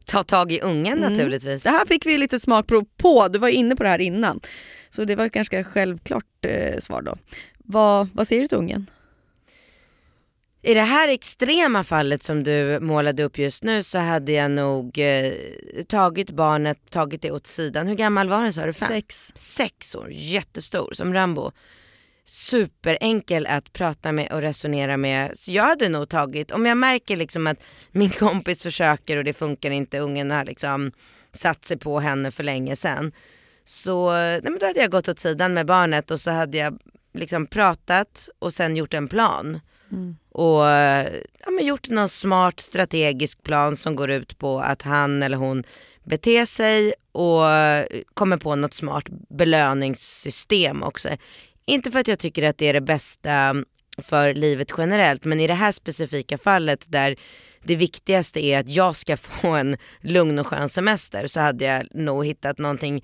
Ta 0.06 0.24
tag 0.24 0.52
i 0.52 0.62
ungen 0.62 0.98
Mm. 0.98 1.14
naturligtvis. 1.14 1.64
Det 1.64 1.70
här 1.70 1.86
fick 1.86 2.06
vi 2.06 2.18
lite 2.18 2.40
smakprov 2.40 2.86
på, 2.98 3.28
du 3.28 3.40
var 3.40 3.50
inne 3.50 3.76
på 3.76 3.84
det 3.84 3.90
här 3.90 4.00
innan. 4.02 4.40
Så 4.90 5.04
det 5.04 5.16
var 5.16 5.26
ett 5.26 5.32
ganska 5.34 5.64
självklart 5.64 6.46
eh, 6.46 6.80
svar 6.80 7.02
då. 7.02 7.16
Vad, 7.58 8.10
vad 8.14 8.28
säger 8.28 8.42
du 8.42 8.48
till 8.48 8.58
ungen? 8.58 8.90
I 10.68 10.74
det 10.74 10.82
här 10.82 11.08
extrema 11.08 11.84
fallet 11.84 12.24
som 12.24 12.44
du 12.44 12.80
målade 12.80 13.24
upp 13.24 13.38
just 13.38 13.64
nu 13.64 13.84
så 13.84 14.00
hade 14.00 14.32
jag 14.32 14.52
nog 14.52 15.00
eh, 15.00 15.34
tagit 15.88 16.32
barnet, 16.32 16.78
tagit 16.90 17.22
det 17.22 17.32
åt 17.32 17.48
sidan. 17.48 17.88
Hur 17.88 17.96
gammal 17.96 18.30
var 18.30 18.44
den 18.44 18.54
sa 18.54 18.66
du? 18.66 18.74
Fem? 18.74 18.88
Sex. 18.88 19.32
Sex 19.36 19.96
år, 19.96 20.08
jättestor 20.12 20.94
som 20.94 21.14
Rambo. 21.14 21.52
Superenkel 22.26 23.48
att 23.48 23.74
prata 23.74 24.12
med 24.12 24.32
och 24.32 24.42
resonera 24.42 24.98
med. 24.98 25.38
Så 25.38 25.52
jag 25.52 25.64
hade 25.64 25.90
nog 25.90 26.10
tagit, 26.10 26.52
om 26.52 26.66
jag 26.66 26.78
märker 26.78 27.18
liksom 27.18 27.48
att 27.48 27.64
min 27.92 28.10
kompis 28.10 28.64
försöker 28.64 29.18
och 29.18 29.24
det 29.24 29.34
funkar 29.34 29.72
inte, 29.72 30.00
ungen 30.00 30.32
har 30.32 30.46
liksom 30.46 30.92
satt 31.34 31.66
sig 31.66 31.78
på 31.78 32.00
henne 32.00 32.32
för 32.32 32.44
länge 32.44 32.76
sedan. 32.76 33.12
Så 33.66 34.12
nej 34.12 34.42
men 34.44 34.58
då 34.60 34.66
hade 34.66 34.80
jag 34.80 34.92
gått 34.92 35.10
åt 35.10 35.20
sidan 35.20 35.54
med 35.54 35.66
barnet 35.66 36.12
och 36.12 36.20
så 36.20 36.32
hade 36.32 36.58
jag 36.58 36.80
liksom 37.14 37.46
pratat 37.46 38.30
och 38.40 38.54
sen 38.54 38.76
gjort 38.76 38.94
en 38.94 39.08
plan. 39.08 39.60
Och 40.38 40.64
ja, 41.46 41.52
men 41.52 41.66
gjort 41.66 41.90
någon 41.90 42.10
smart 42.10 42.60
strategisk 42.60 43.44
plan 43.44 43.78
som 43.78 43.96
går 43.96 44.12
ut 44.12 44.38
på 44.38 44.60
att 44.60 44.82
han 44.82 45.24
eller 45.24 45.38
hon 45.38 45.64
beter 46.04 46.46
sig 46.46 46.94
och 47.12 47.44
kommer 48.14 48.38
på 48.38 48.56
något 48.56 48.74
smart 48.74 49.06
belöningssystem 49.30 50.84
också. 50.84 51.10
Inte 51.66 51.92
för 51.92 52.00
att 52.00 52.08
jag 52.08 52.20
tycker 52.20 52.44
att 52.44 52.58
det 52.58 52.68
är 52.68 52.74
det 52.74 52.82
bästa 52.82 53.56
för 54.02 54.34
livet 54.34 54.72
generellt 54.78 55.26
men 55.26 55.40
i 55.40 55.48
det 55.48 55.54
här 55.54 55.72
specifika 55.72 56.38
fallet 56.38 56.86
där 56.92 57.16
det 57.64 57.76
viktigaste 57.76 58.46
är 58.46 58.60
att 58.60 58.70
jag 58.70 58.96
ska 58.96 59.18
få 59.42 59.48
en 59.48 59.78
lugn 60.02 60.40
och 60.40 60.48
skön 60.48 60.70
semester 60.70 61.28
så 61.28 61.40
hade 61.40 61.66
jag 61.66 61.88
nog 61.96 62.26
hittat 62.26 62.58
någonting 62.58 63.04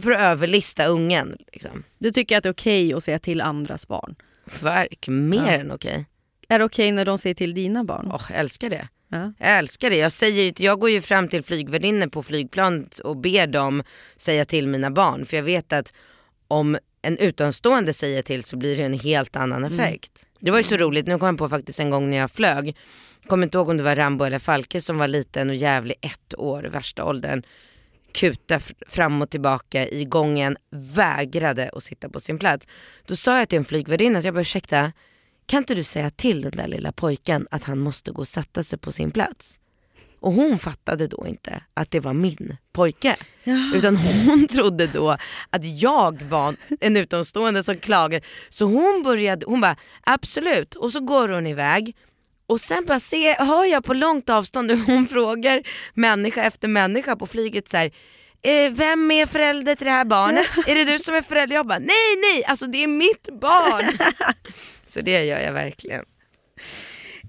för 0.00 0.10
att 0.10 0.20
överlista 0.20 0.86
ungen. 0.86 1.36
Liksom. 1.52 1.84
Du 1.98 2.10
tycker 2.10 2.36
att 2.36 2.42
det 2.42 2.48
är 2.48 2.52
okej 2.52 2.94
att 2.94 3.04
säga 3.04 3.18
till 3.18 3.40
andras 3.40 3.88
barn? 3.88 4.14
Verk, 4.62 5.08
mer 5.08 5.36
Ja. 5.36 5.50
än 5.52 5.70
okej. 5.72 6.06
Är 6.48 6.58
det 6.58 6.64
okej 6.64 6.92
när 6.92 7.04
de 7.04 7.18
säger 7.18 7.34
till 7.34 7.54
dina 7.54 7.84
barn? 7.84 8.10
Åh, 8.12 8.22
jag 8.30 8.38
älskar 8.38 8.70
det. 8.70 8.88
Ja. 9.08 9.32
Jag 9.38 9.58
älskar 9.58 9.90
det. 9.90 9.96
Jag, 9.96 10.12
säger, 10.12 10.52
jag 10.56 10.80
går 10.80 10.90
ju 10.90 11.00
fram 11.00 11.28
till 11.28 11.42
flygvärdinnor 11.42 12.06
på 12.06 12.22
flygplanet 12.22 12.98
och 12.98 13.16
ber 13.16 13.46
dem 13.46 13.82
säga 14.16 14.44
till 14.44 14.68
mina 14.68 14.90
barn. 14.90 15.26
För 15.26 15.36
jag 15.36 15.44
vet 15.44 15.72
att 15.72 15.94
om 16.48 16.78
en 17.02 17.18
utomstående 17.18 17.92
säger 17.92 18.22
till 18.22 18.44
så 18.44 18.56
blir 18.56 18.76
det 18.76 18.82
en 18.82 18.98
helt 18.98 19.36
annan 19.36 19.64
effekt. 19.64 20.26
Det 20.40 20.50
var 20.50 20.58
ju 20.58 20.62
så 20.62 20.76
roligt, 20.76 21.06
nu 21.06 21.18
kom 21.18 21.28
jag 21.28 21.38
på 21.38 21.48
faktiskt 21.48 21.80
en 21.80 21.90
gång 21.90 22.10
när 22.10 22.16
jag 22.16 22.30
flög. 22.30 22.76
Kommer 23.26 23.46
inte 23.46 23.58
ihåg 23.58 23.68
om 23.68 23.76
det 23.76 23.82
var 23.82 23.96
Rambo 23.96 24.24
eller 24.24 24.38
Falke 24.38 24.80
som 24.80 24.98
var 24.98 25.08
liten 25.08 25.50
och 25.50 25.54
jävlig 25.54 25.96
ett 26.00 26.34
år, 26.38 26.62
värsta 26.62 27.04
åldern. 27.04 27.42
Kuta 28.12 28.60
fram 28.88 29.22
och 29.22 29.30
tillbaka 29.30 29.88
i 29.88 30.04
gången, 30.04 30.56
vägrade 30.96 31.70
att 31.72 31.82
sitta 31.82 32.08
på 32.08 32.20
sin 32.20 32.38
plats. 32.38 32.66
Då 33.06 33.16
sa 33.16 33.38
jag 33.38 33.48
till 33.48 33.58
en 33.58 33.64
flygvärdinna, 33.64 34.20
jag 34.20 34.34
bara 34.34 34.40
ursäkta, 34.40 34.92
kan 35.46 35.58
inte 35.58 35.74
du 35.74 35.84
säga 35.84 36.10
till 36.10 36.42
den 36.42 36.52
där 36.56 36.68
lilla 36.68 36.92
pojken 36.92 37.46
att 37.50 37.64
han 37.64 37.78
måste 37.78 38.12
gå 38.12 38.20
och 38.20 38.28
sätta 38.28 38.62
sig 38.62 38.78
på 38.78 38.92
sin 38.92 39.10
plats? 39.10 39.58
Och 40.20 40.32
hon 40.32 40.58
fattade 40.58 41.06
då 41.06 41.26
inte 41.26 41.62
att 41.74 41.90
det 41.90 42.00
var 42.00 42.12
min 42.12 42.56
pojke. 42.72 43.16
Utan 43.74 43.96
hon 43.96 44.48
trodde 44.50 44.86
då 44.86 45.10
att 45.50 45.80
jag 45.80 46.22
var 46.22 46.56
en 46.80 46.96
utomstående 46.96 47.62
som 47.62 47.76
klagade. 47.76 48.26
Så 48.48 48.64
hon 48.64 49.02
började, 49.02 49.46
hon 49.46 49.60
bara 49.60 49.76
absolut 50.02 50.74
och 50.74 50.92
så 50.92 51.00
går 51.00 51.28
hon 51.28 51.46
iväg. 51.46 51.96
Och 52.46 52.60
sen 52.60 52.84
bara 52.86 52.98
se, 52.98 53.34
hör 53.34 53.64
jag 53.64 53.84
på 53.84 53.94
långt 53.94 54.30
avstånd 54.30 54.70
hur 54.70 54.86
hon 54.86 55.06
frågar 55.10 55.62
människa 55.94 56.42
efter 56.42 56.68
människa 56.68 57.16
på 57.16 57.26
flyget 57.26 57.68
så 57.68 57.76
här. 57.76 57.90
Eh, 58.42 58.72
vem 58.72 59.10
är 59.10 59.26
förälder 59.26 59.74
till 59.74 59.84
det 59.86 59.90
här 59.92 60.04
barnet? 60.04 60.46
Är 60.66 60.74
det 60.74 60.84
du 60.84 60.98
som 60.98 61.14
är 61.14 61.22
förälder? 61.22 61.56
Jag 61.56 61.66
bara 61.66 61.78
nej 61.78 62.16
nej, 62.20 62.44
alltså 62.44 62.66
det 62.66 62.82
är 62.84 62.86
mitt 62.86 63.28
barn. 63.40 63.98
så 64.86 65.00
det 65.00 65.24
gör 65.24 65.40
jag 65.40 65.52
verkligen. 65.52 66.04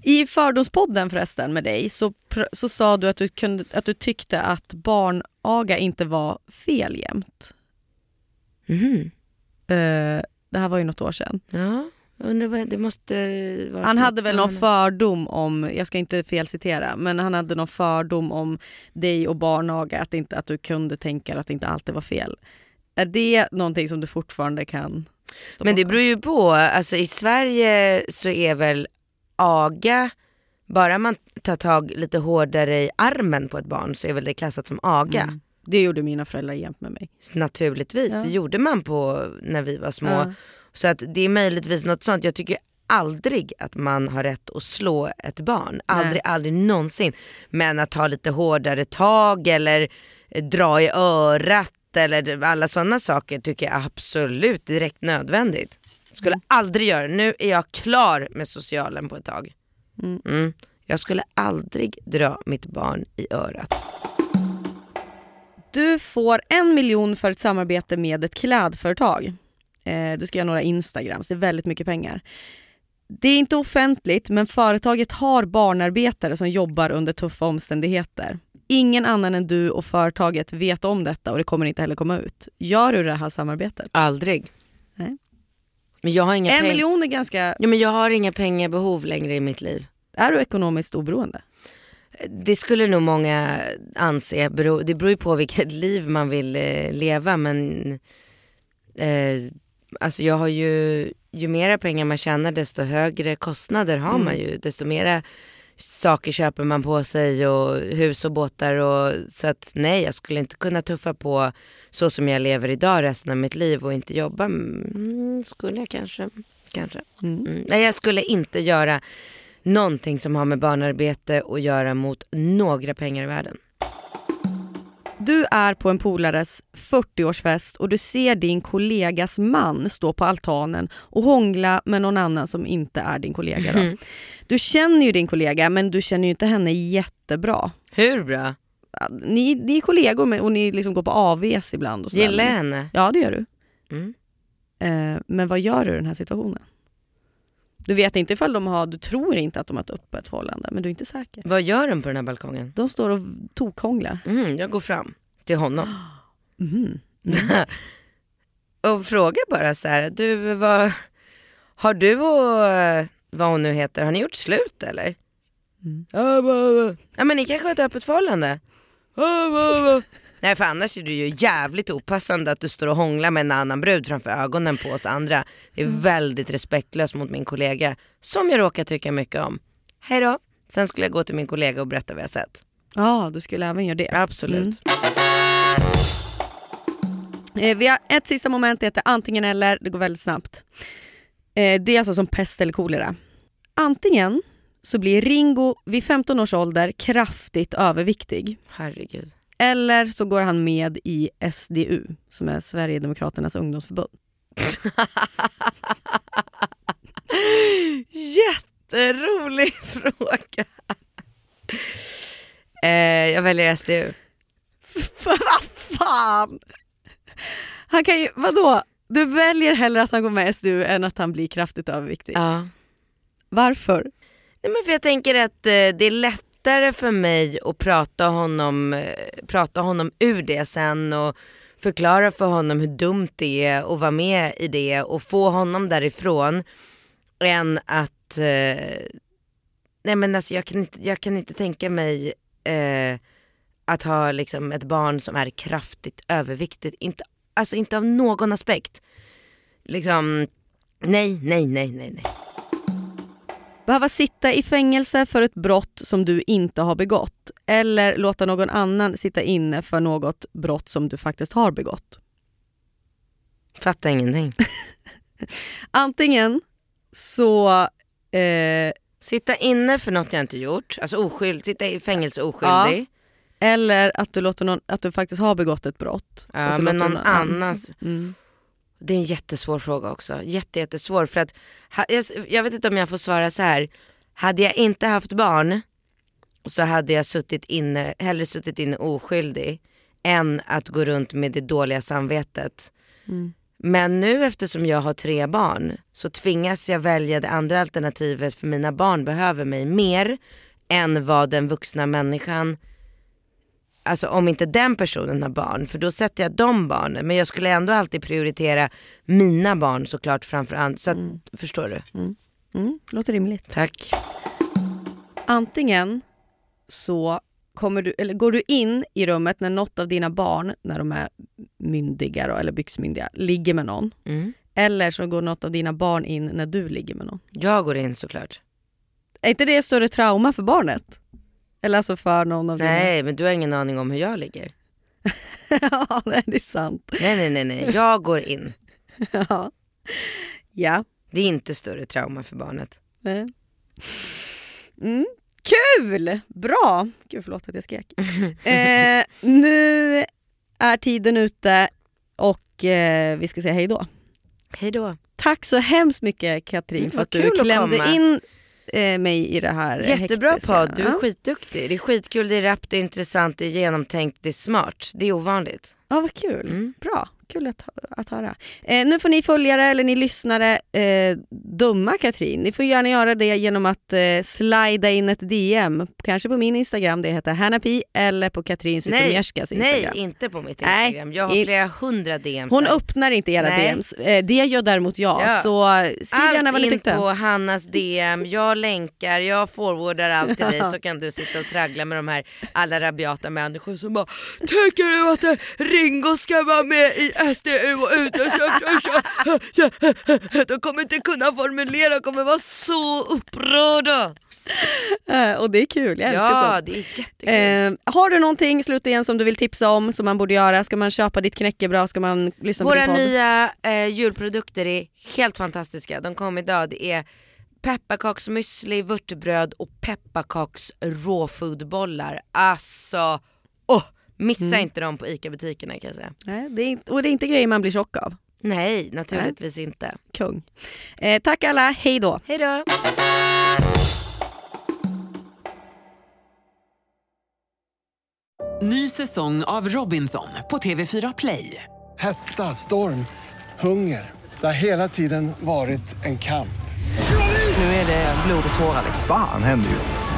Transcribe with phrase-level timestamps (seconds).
[0.02, 2.12] I Fördomspodden förresten med dig så,
[2.52, 7.54] så sa du att du, kunde, att du tyckte att barnaga inte var fel jämt.
[8.66, 9.10] Mhm.
[9.66, 11.40] Eh, det här var ju något år sedan.
[11.50, 13.14] Ja, undrar vad, det måste
[13.72, 17.68] vara Han hade väl någon fördom om, jag ska inte felcitera, men han hade någon
[17.68, 18.58] fördom om
[18.92, 22.36] dig och barnaga, att, inte, att du kunde tänka att det inte alltid var fel.
[22.94, 25.04] Är det någonting som du fortfarande kan
[25.50, 25.90] stå Men det bakom?
[25.90, 28.88] beror ju på, alltså i Sverige så är väl
[29.36, 30.10] aga,
[30.66, 34.34] bara man tar tag lite hårdare i armen på ett barn så är väl det
[34.34, 35.22] klassat som aga.
[35.22, 35.40] Mm.
[35.70, 37.10] Det gjorde mina föräldrar jämt med mig.
[37.34, 38.20] Naturligtvis, Ja.
[38.22, 40.10] det gjorde man på när vi var små.
[40.10, 40.32] Ja.
[40.72, 42.24] Så att det är möjligtvis något sånt.
[42.24, 42.56] Jag tycker
[42.86, 45.80] aldrig att man har rätt att slå ett barn.
[45.86, 47.12] Aldrig, aldrig någonsin.
[47.50, 49.88] Men att ta lite hårdare tag eller
[50.50, 55.80] dra i örat eller alla sådana saker tycker jag absolut direkt nödvändigt.
[56.10, 56.42] Skulle Mm.
[56.46, 57.14] aldrig göra det.
[57.14, 59.52] Nu är jag klar med socialen på ett tag.
[60.02, 60.20] Mm.
[60.26, 60.52] Mm.
[60.86, 63.86] Jag skulle aldrig dra mitt barn i örat.
[65.72, 69.32] Du får en miljon för ett samarbete med ett klädföretag.
[69.84, 72.20] Eh, du ska göra några instagrams, det är väldigt mycket pengar.
[73.08, 78.38] Det är inte offentligt men företaget har barnarbetare som jobbar under tuffa omständigheter.
[78.68, 82.18] Ingen annan än du och företaget vet om detta och det kommer inte heller komma
[82.18, 82.48] ut.
[82.58, 83.88] Gör du det här samarbetet?
[83.92, 84.46] Aldrig.
[84.94, 85.18] Nej.
[86.02, 87.56] Men jag har inga En miljon är ganska...
[87.58, 89.86] Ja, men jag har inga pengabehov längre i mitt liv.
[90.12, 91.42] Är du ekonomiskt oberoende?
[92.26, 93.60] Det skulle nog många
[93.94, 94.48] anse.
[94.48, 97.92] Det beror ju på vilket liv man vill eh, leva men
[98.94, 99.42] eh,
[100.00, 104.56] alltså jag har ju, ju mera pengar man tjänar desto högre kostnader har man ju.
[104.56, 105.22] Desto mera
[105.76, 110.40] saker köper man på sig och hus och båtar och så att nej jag skulle
[110.40, 111.52] inte kunna tuffa på
[111.90, 114.44] så som jag lever idag resten av mitt liv och inte jobba.
[114.44, 116.28] Mm, skulle jag kanske.
[116.72, 117.00] kanske.
[117.22, 117.64] Mm.
[117.68, 119.00] Nej jag skulle inte göra
[119.68, 123.56] någonting som har med barnarbete att göra mot några pengar i världen.
[125.18, 130.88] du är på en polares 40-årsfest och du ser din kollegas man stå på altanen
[130.92, 133.72] och hångla med någon annan som inte är din kollega.
[133.72, 133.96] Då.
[134.46, 137.70] Du känner ju din kollega men du känner ju inte henne jättebra.
[137.92, 138.54] Hur bra?
[139.10, 142.04] Ni, ni är kollegor med, och ni liksom går på AVs ibland.
[142.04, 142.24] Och sådär.
[142.24, 142.90] Gillar jag henne?
[142.92, 143.44] Ja det gör du.
[143.96, 144.14] Mm.
[144.80, 146.62] Eh, men vad gör du i den här situationen?
[147.88, 150.68] Du vet inte ifall de har, du tror inte att de har ett öppet förhållande
[150.72, 151.42] men du är inte säker.
[151.46, 152.72] Vad gör de på den här balkongen?
[152.76, 153.20] De står och
[153.54, 154.18] tokhånglar.
[154.26, 155.14] Mm, jag går fram
[155.44, 155.94] till honom
[156.56, 157.00] Mhm.
[158.80, 160.92] och frågar bara så här, du vad,
[161.74, 165.14] har du och vad hon nu heter, har ni gjort slut eller?
[165.84, 166.06] Mm.
[167.16, 168.60] Ja men ni kanske har ett öppet förhållande?
[170.40, 173.52] Nej för annars är det ju jävligt opassande att du står och hånglar med en
[173.52, 175.44] annan brud framför ögonen på oss andra.
[175.74, 176.00] Det är Mm.
[176.00, 179.58] väldigt respektlöst mot min kollega som jag råkar tycka mycket om.
[180.00, 180.38] Hej då.
[180.68, 182.64] Sen skulle jag gå till min kollega och berätta vad jag sett.
[182.94, 184.08] Ja, du skulle även göra det.
[184.12, 184.80] Absolut.
[187.60, 190.64] Eh, vi har ett sista moment, det heter antingen eller, det går väldigt snabbt.
[191.54, 193.14] Eh, det är alltså som pest eller kolera.
[193.76, 194.42] Antingen
[194.82, 198.58] så blir Ringo vid 15 års ålder kraftigt överviktig.
[198.68, 199.32] Herregud.
[199.58, 204.08] Eller så går han med i SDU, som är Sverigedemokraternas ungdomsförbund.
[208.10, 210.64] Jätterolig fråga.
[212.82, 214.12] Eh, jag väljer SDU.
[215.24, 215.62] Vad
[215.98, 216.58] fan!
[217.88, 218.82] Han kan ju, vadå?
[219.08, 222.32] Du väljer hellre att han går med i SDU än att han blir kraftigt överviktig.
[222.36, 222.68] Ja.
[223.48, 224.10] Varför?
[224.62, 226.10] Nej, men för jag tänker att eh, det är
[226.68, 229.14] lättare för mig att prata honom, eh,
[229.46, 231.36] prata honom ur det sen och
[231.78, 235.88] förklara för honom hur dumt det är att vara med i det och få honom
[235.88, 236.64] därifrån
[237.44, 239.06] än att eh,
[240.02, 242.32] Nej men alltså jag kan inte, jag kan inte tänka mig
[242.64, 243.18] eh,
[243.84, 246.94] att ha liksom ett barn som är kraftigt överviktigt.
[247.00, 249.02] Inte, alltså inte av någon aspekt.
[249.84, 250.46] Liksom,
[251.00, 252.24] nej, nej, nej, nej, nej.
[253.88, 258.70] Behöva sitta i fängelse för ett brott som du inte har begått eller låta någon
[258.70, 262.18] annan sitta inne för något brott som du faktiskt har begått.
[263.80, 264.52] Fattar ingenting.
[265.90, 266.60] Antingen
[267.12, 267.70] så...
[268.38, 273.06] Eh, Sitta inne för något jag inte gjort, alltså oskyld, sitta i fängelse oskyldig.
[273.60, 276.48] eller att du, låter någon, att du faktiskt har begått ett brott.
[276.52, 277.90] Ja, men någon annan- annans.
[278.02, 278.34] Mm.
[278.98, 280.40] Det är en jättesvår fråga också.
[280.42, 281.54] Jätte, jättesvår för att,
[282.48, 283.88] jag vet inte om jag får svara så här.
[284.34, 285.80] Hade jag inte haft barn
[286.64, 289.80] så hade jag suttit inne, hellre suttit inne oskyldig
[290.22, 292.92] än att gå runt med det dåliga samvetet.
[293.28, 293.52] Mm.
[293.78, 298.66] Men nu eftersom jag har tre barn så tvingas jag välja det andra alternativet för
[298.66, 300.38] mina barn behöver mig mer
[300.88, 302.76] än vad den vuxna människan
[304.08, 307.26] Alltså om inte den personen har barn, för då sätter jag de barnen.
[307.26, 308.88] Men jag skulle ändå alltid prioritera
[309.24, 310.98] mina barn såklart framför andra.
[310.98, 311.16] Så att,
[311.52, 312.28] Förstår du?
[312.74, 313.70] Mm, låter rimligt.
[313.70, 314.10] Tack.
[315.46, 316.20] Antingen
[316.88, 317.40] så
[317.74, 321.12] kommer du, eller går du in i rummet när något av dina barn, när de
[321.12, 321.28] är
[321.78, 324.14] myndiga då, eller byxmyndiga, ligger med någon.
[324.24, 324.52] Mm.
[324.74, 327.40] Eller så går något av dina barn in när du ligger med någon.
[327.50, 328.60] Jag går in såklart.
[329.40, 331.20] Är inte det större trauma för barnet?
[331.82, 334.62] Eller alltså för någon av Nej men du har ingen aning om hur jag ligger.
[334.62, 335.88] dina...
[335.90, 337.10] ja, nej, det är sant.
[337.20, 337.90] Nej nej nej, nej.
[337.94, 338.72] jag går in.
[339.30, 339.70] ja.
[340.72, 341.04] ja.
[341.30, 343.00] Det är inte större trauma för barnet.
[343.20, 343.46] Nej.
[345.02, 345.26] Mm.
[345.62, 346.40] Kul!
[346.46, 347.08] Bra!
[347.28, 348.12] Gud förlåt att jag skrek.
[348.64, 350.24] eh, nu
[350.78, 351.88] är tiden ute
[352.36, 354.06] och eh, vi ska säga hej då.
[354.78, 355.16] Hej då.
[355.36, 358.40] Tack så hemskt mycket Katrin för att du klämde in
[358.92, 360.72] eh, mig i det här Jättebra hektiska.
[360.72, 361.88] podd, du är skitduktig.
[361.90, 365.12] Det är skitkul, det är rappt, det är intressant, det är genomtänkt, det är smart.
[365.14, 365.94] Det är ovanligt.
[366.10, 366.66] Ja, vad kul.
[366.66, 366.94] Mm.
[367.00, 367.28] Bra.
[367.52, 368.54] Kul att, att höra.
[368.82, 371.36] Eh, nu får ni följare eller ni lyssnare eh,
[371.78, 372.60] dumma Katrin.
[372.60, 376.06] Ni får gärna göra det genom att eh, slida in ett DM.
[376.24, 380.16] Kanske på min Instagram, det heter Hannapi, eller på Katrin Zytomierskas nej, Instagram.
[380.18, 381.32] inte på mitt Nej, Instagram.
[381.32, 382.96] Jag har i- flera hundra DMs Hon där.
[382.96, 383.88] öppnar inte era Nej.
[383.92, 384.12] DMs.
[384.12, 385.42] Eh, det gör däremot jag.
[385.42, 385.58] Ja.
[385.62, 385.86] Så
[386.24, 387.14] skriv gärna vad ni in tyckte.
[387.14, 391.66] på Hannas DM, jag länkar, jag forwardar allt till dig så kan du sitta och
[391.66, 394.26] traggla med de här alla rabiata människor som bara
[394.58, 395.64] Tänker du att eh,
[396.02, 398.50] Ringo ska vara med i SDU och ute?
[400.66, 404.34] De kommer inte kunna formulera, kommer vara så upprörda.
[405.30, 406.86] Eh, och det är kul, jag älskar Ja sånt.
[406.86, 407.98] det är jättekul.
[408.04, 410.84] Eh, har du någonting slutligen som du vill tipsa om som man borde göra?
[410.84, 412.10] Ska man köpa ditt knäckebröd?
[412.10, 416.20] Ska man lyssna Våra på nya eh, julprodukter är helt fantastiska.
[416.20, 416.90] De kom idag.
[416.90, 417.24] Det är
[417.82, 422.40] pepparkaksmüsli, vörtbröd och pepparkaks råfoodbollar.
[422.52, 423.40] Alltså,
[423.86, 424.04] åh,
[424.38, 424.80] Missa Mm.
[424.80, 426.32] inte dem på ICA-butikerna kan jag säga.
[426.44, 428.34] Nej, det är, inte- och det är inte grejer man blir tjock av.
[428.60, 430.14] Nej, naturligtvis inte.
[430.32, 430.62] Kung.
[431.18, 432.38] Eh, tack alla, hej då.
[432.46, 432.84] Hej då!
[438.82, 441.84] Ny säsong av Robinson på TV4 Play.
[442.18, 443.26] Hetta, storm,
[443.80, 444.30] hunger.
[444.60, 446.68] Det har hela tiden varit en kamp.
[447.78, 449.02] Nu är det blod och tårar.
[449.04, 449.22] liksom.
[449.28, 450.37] Fan händer just nu.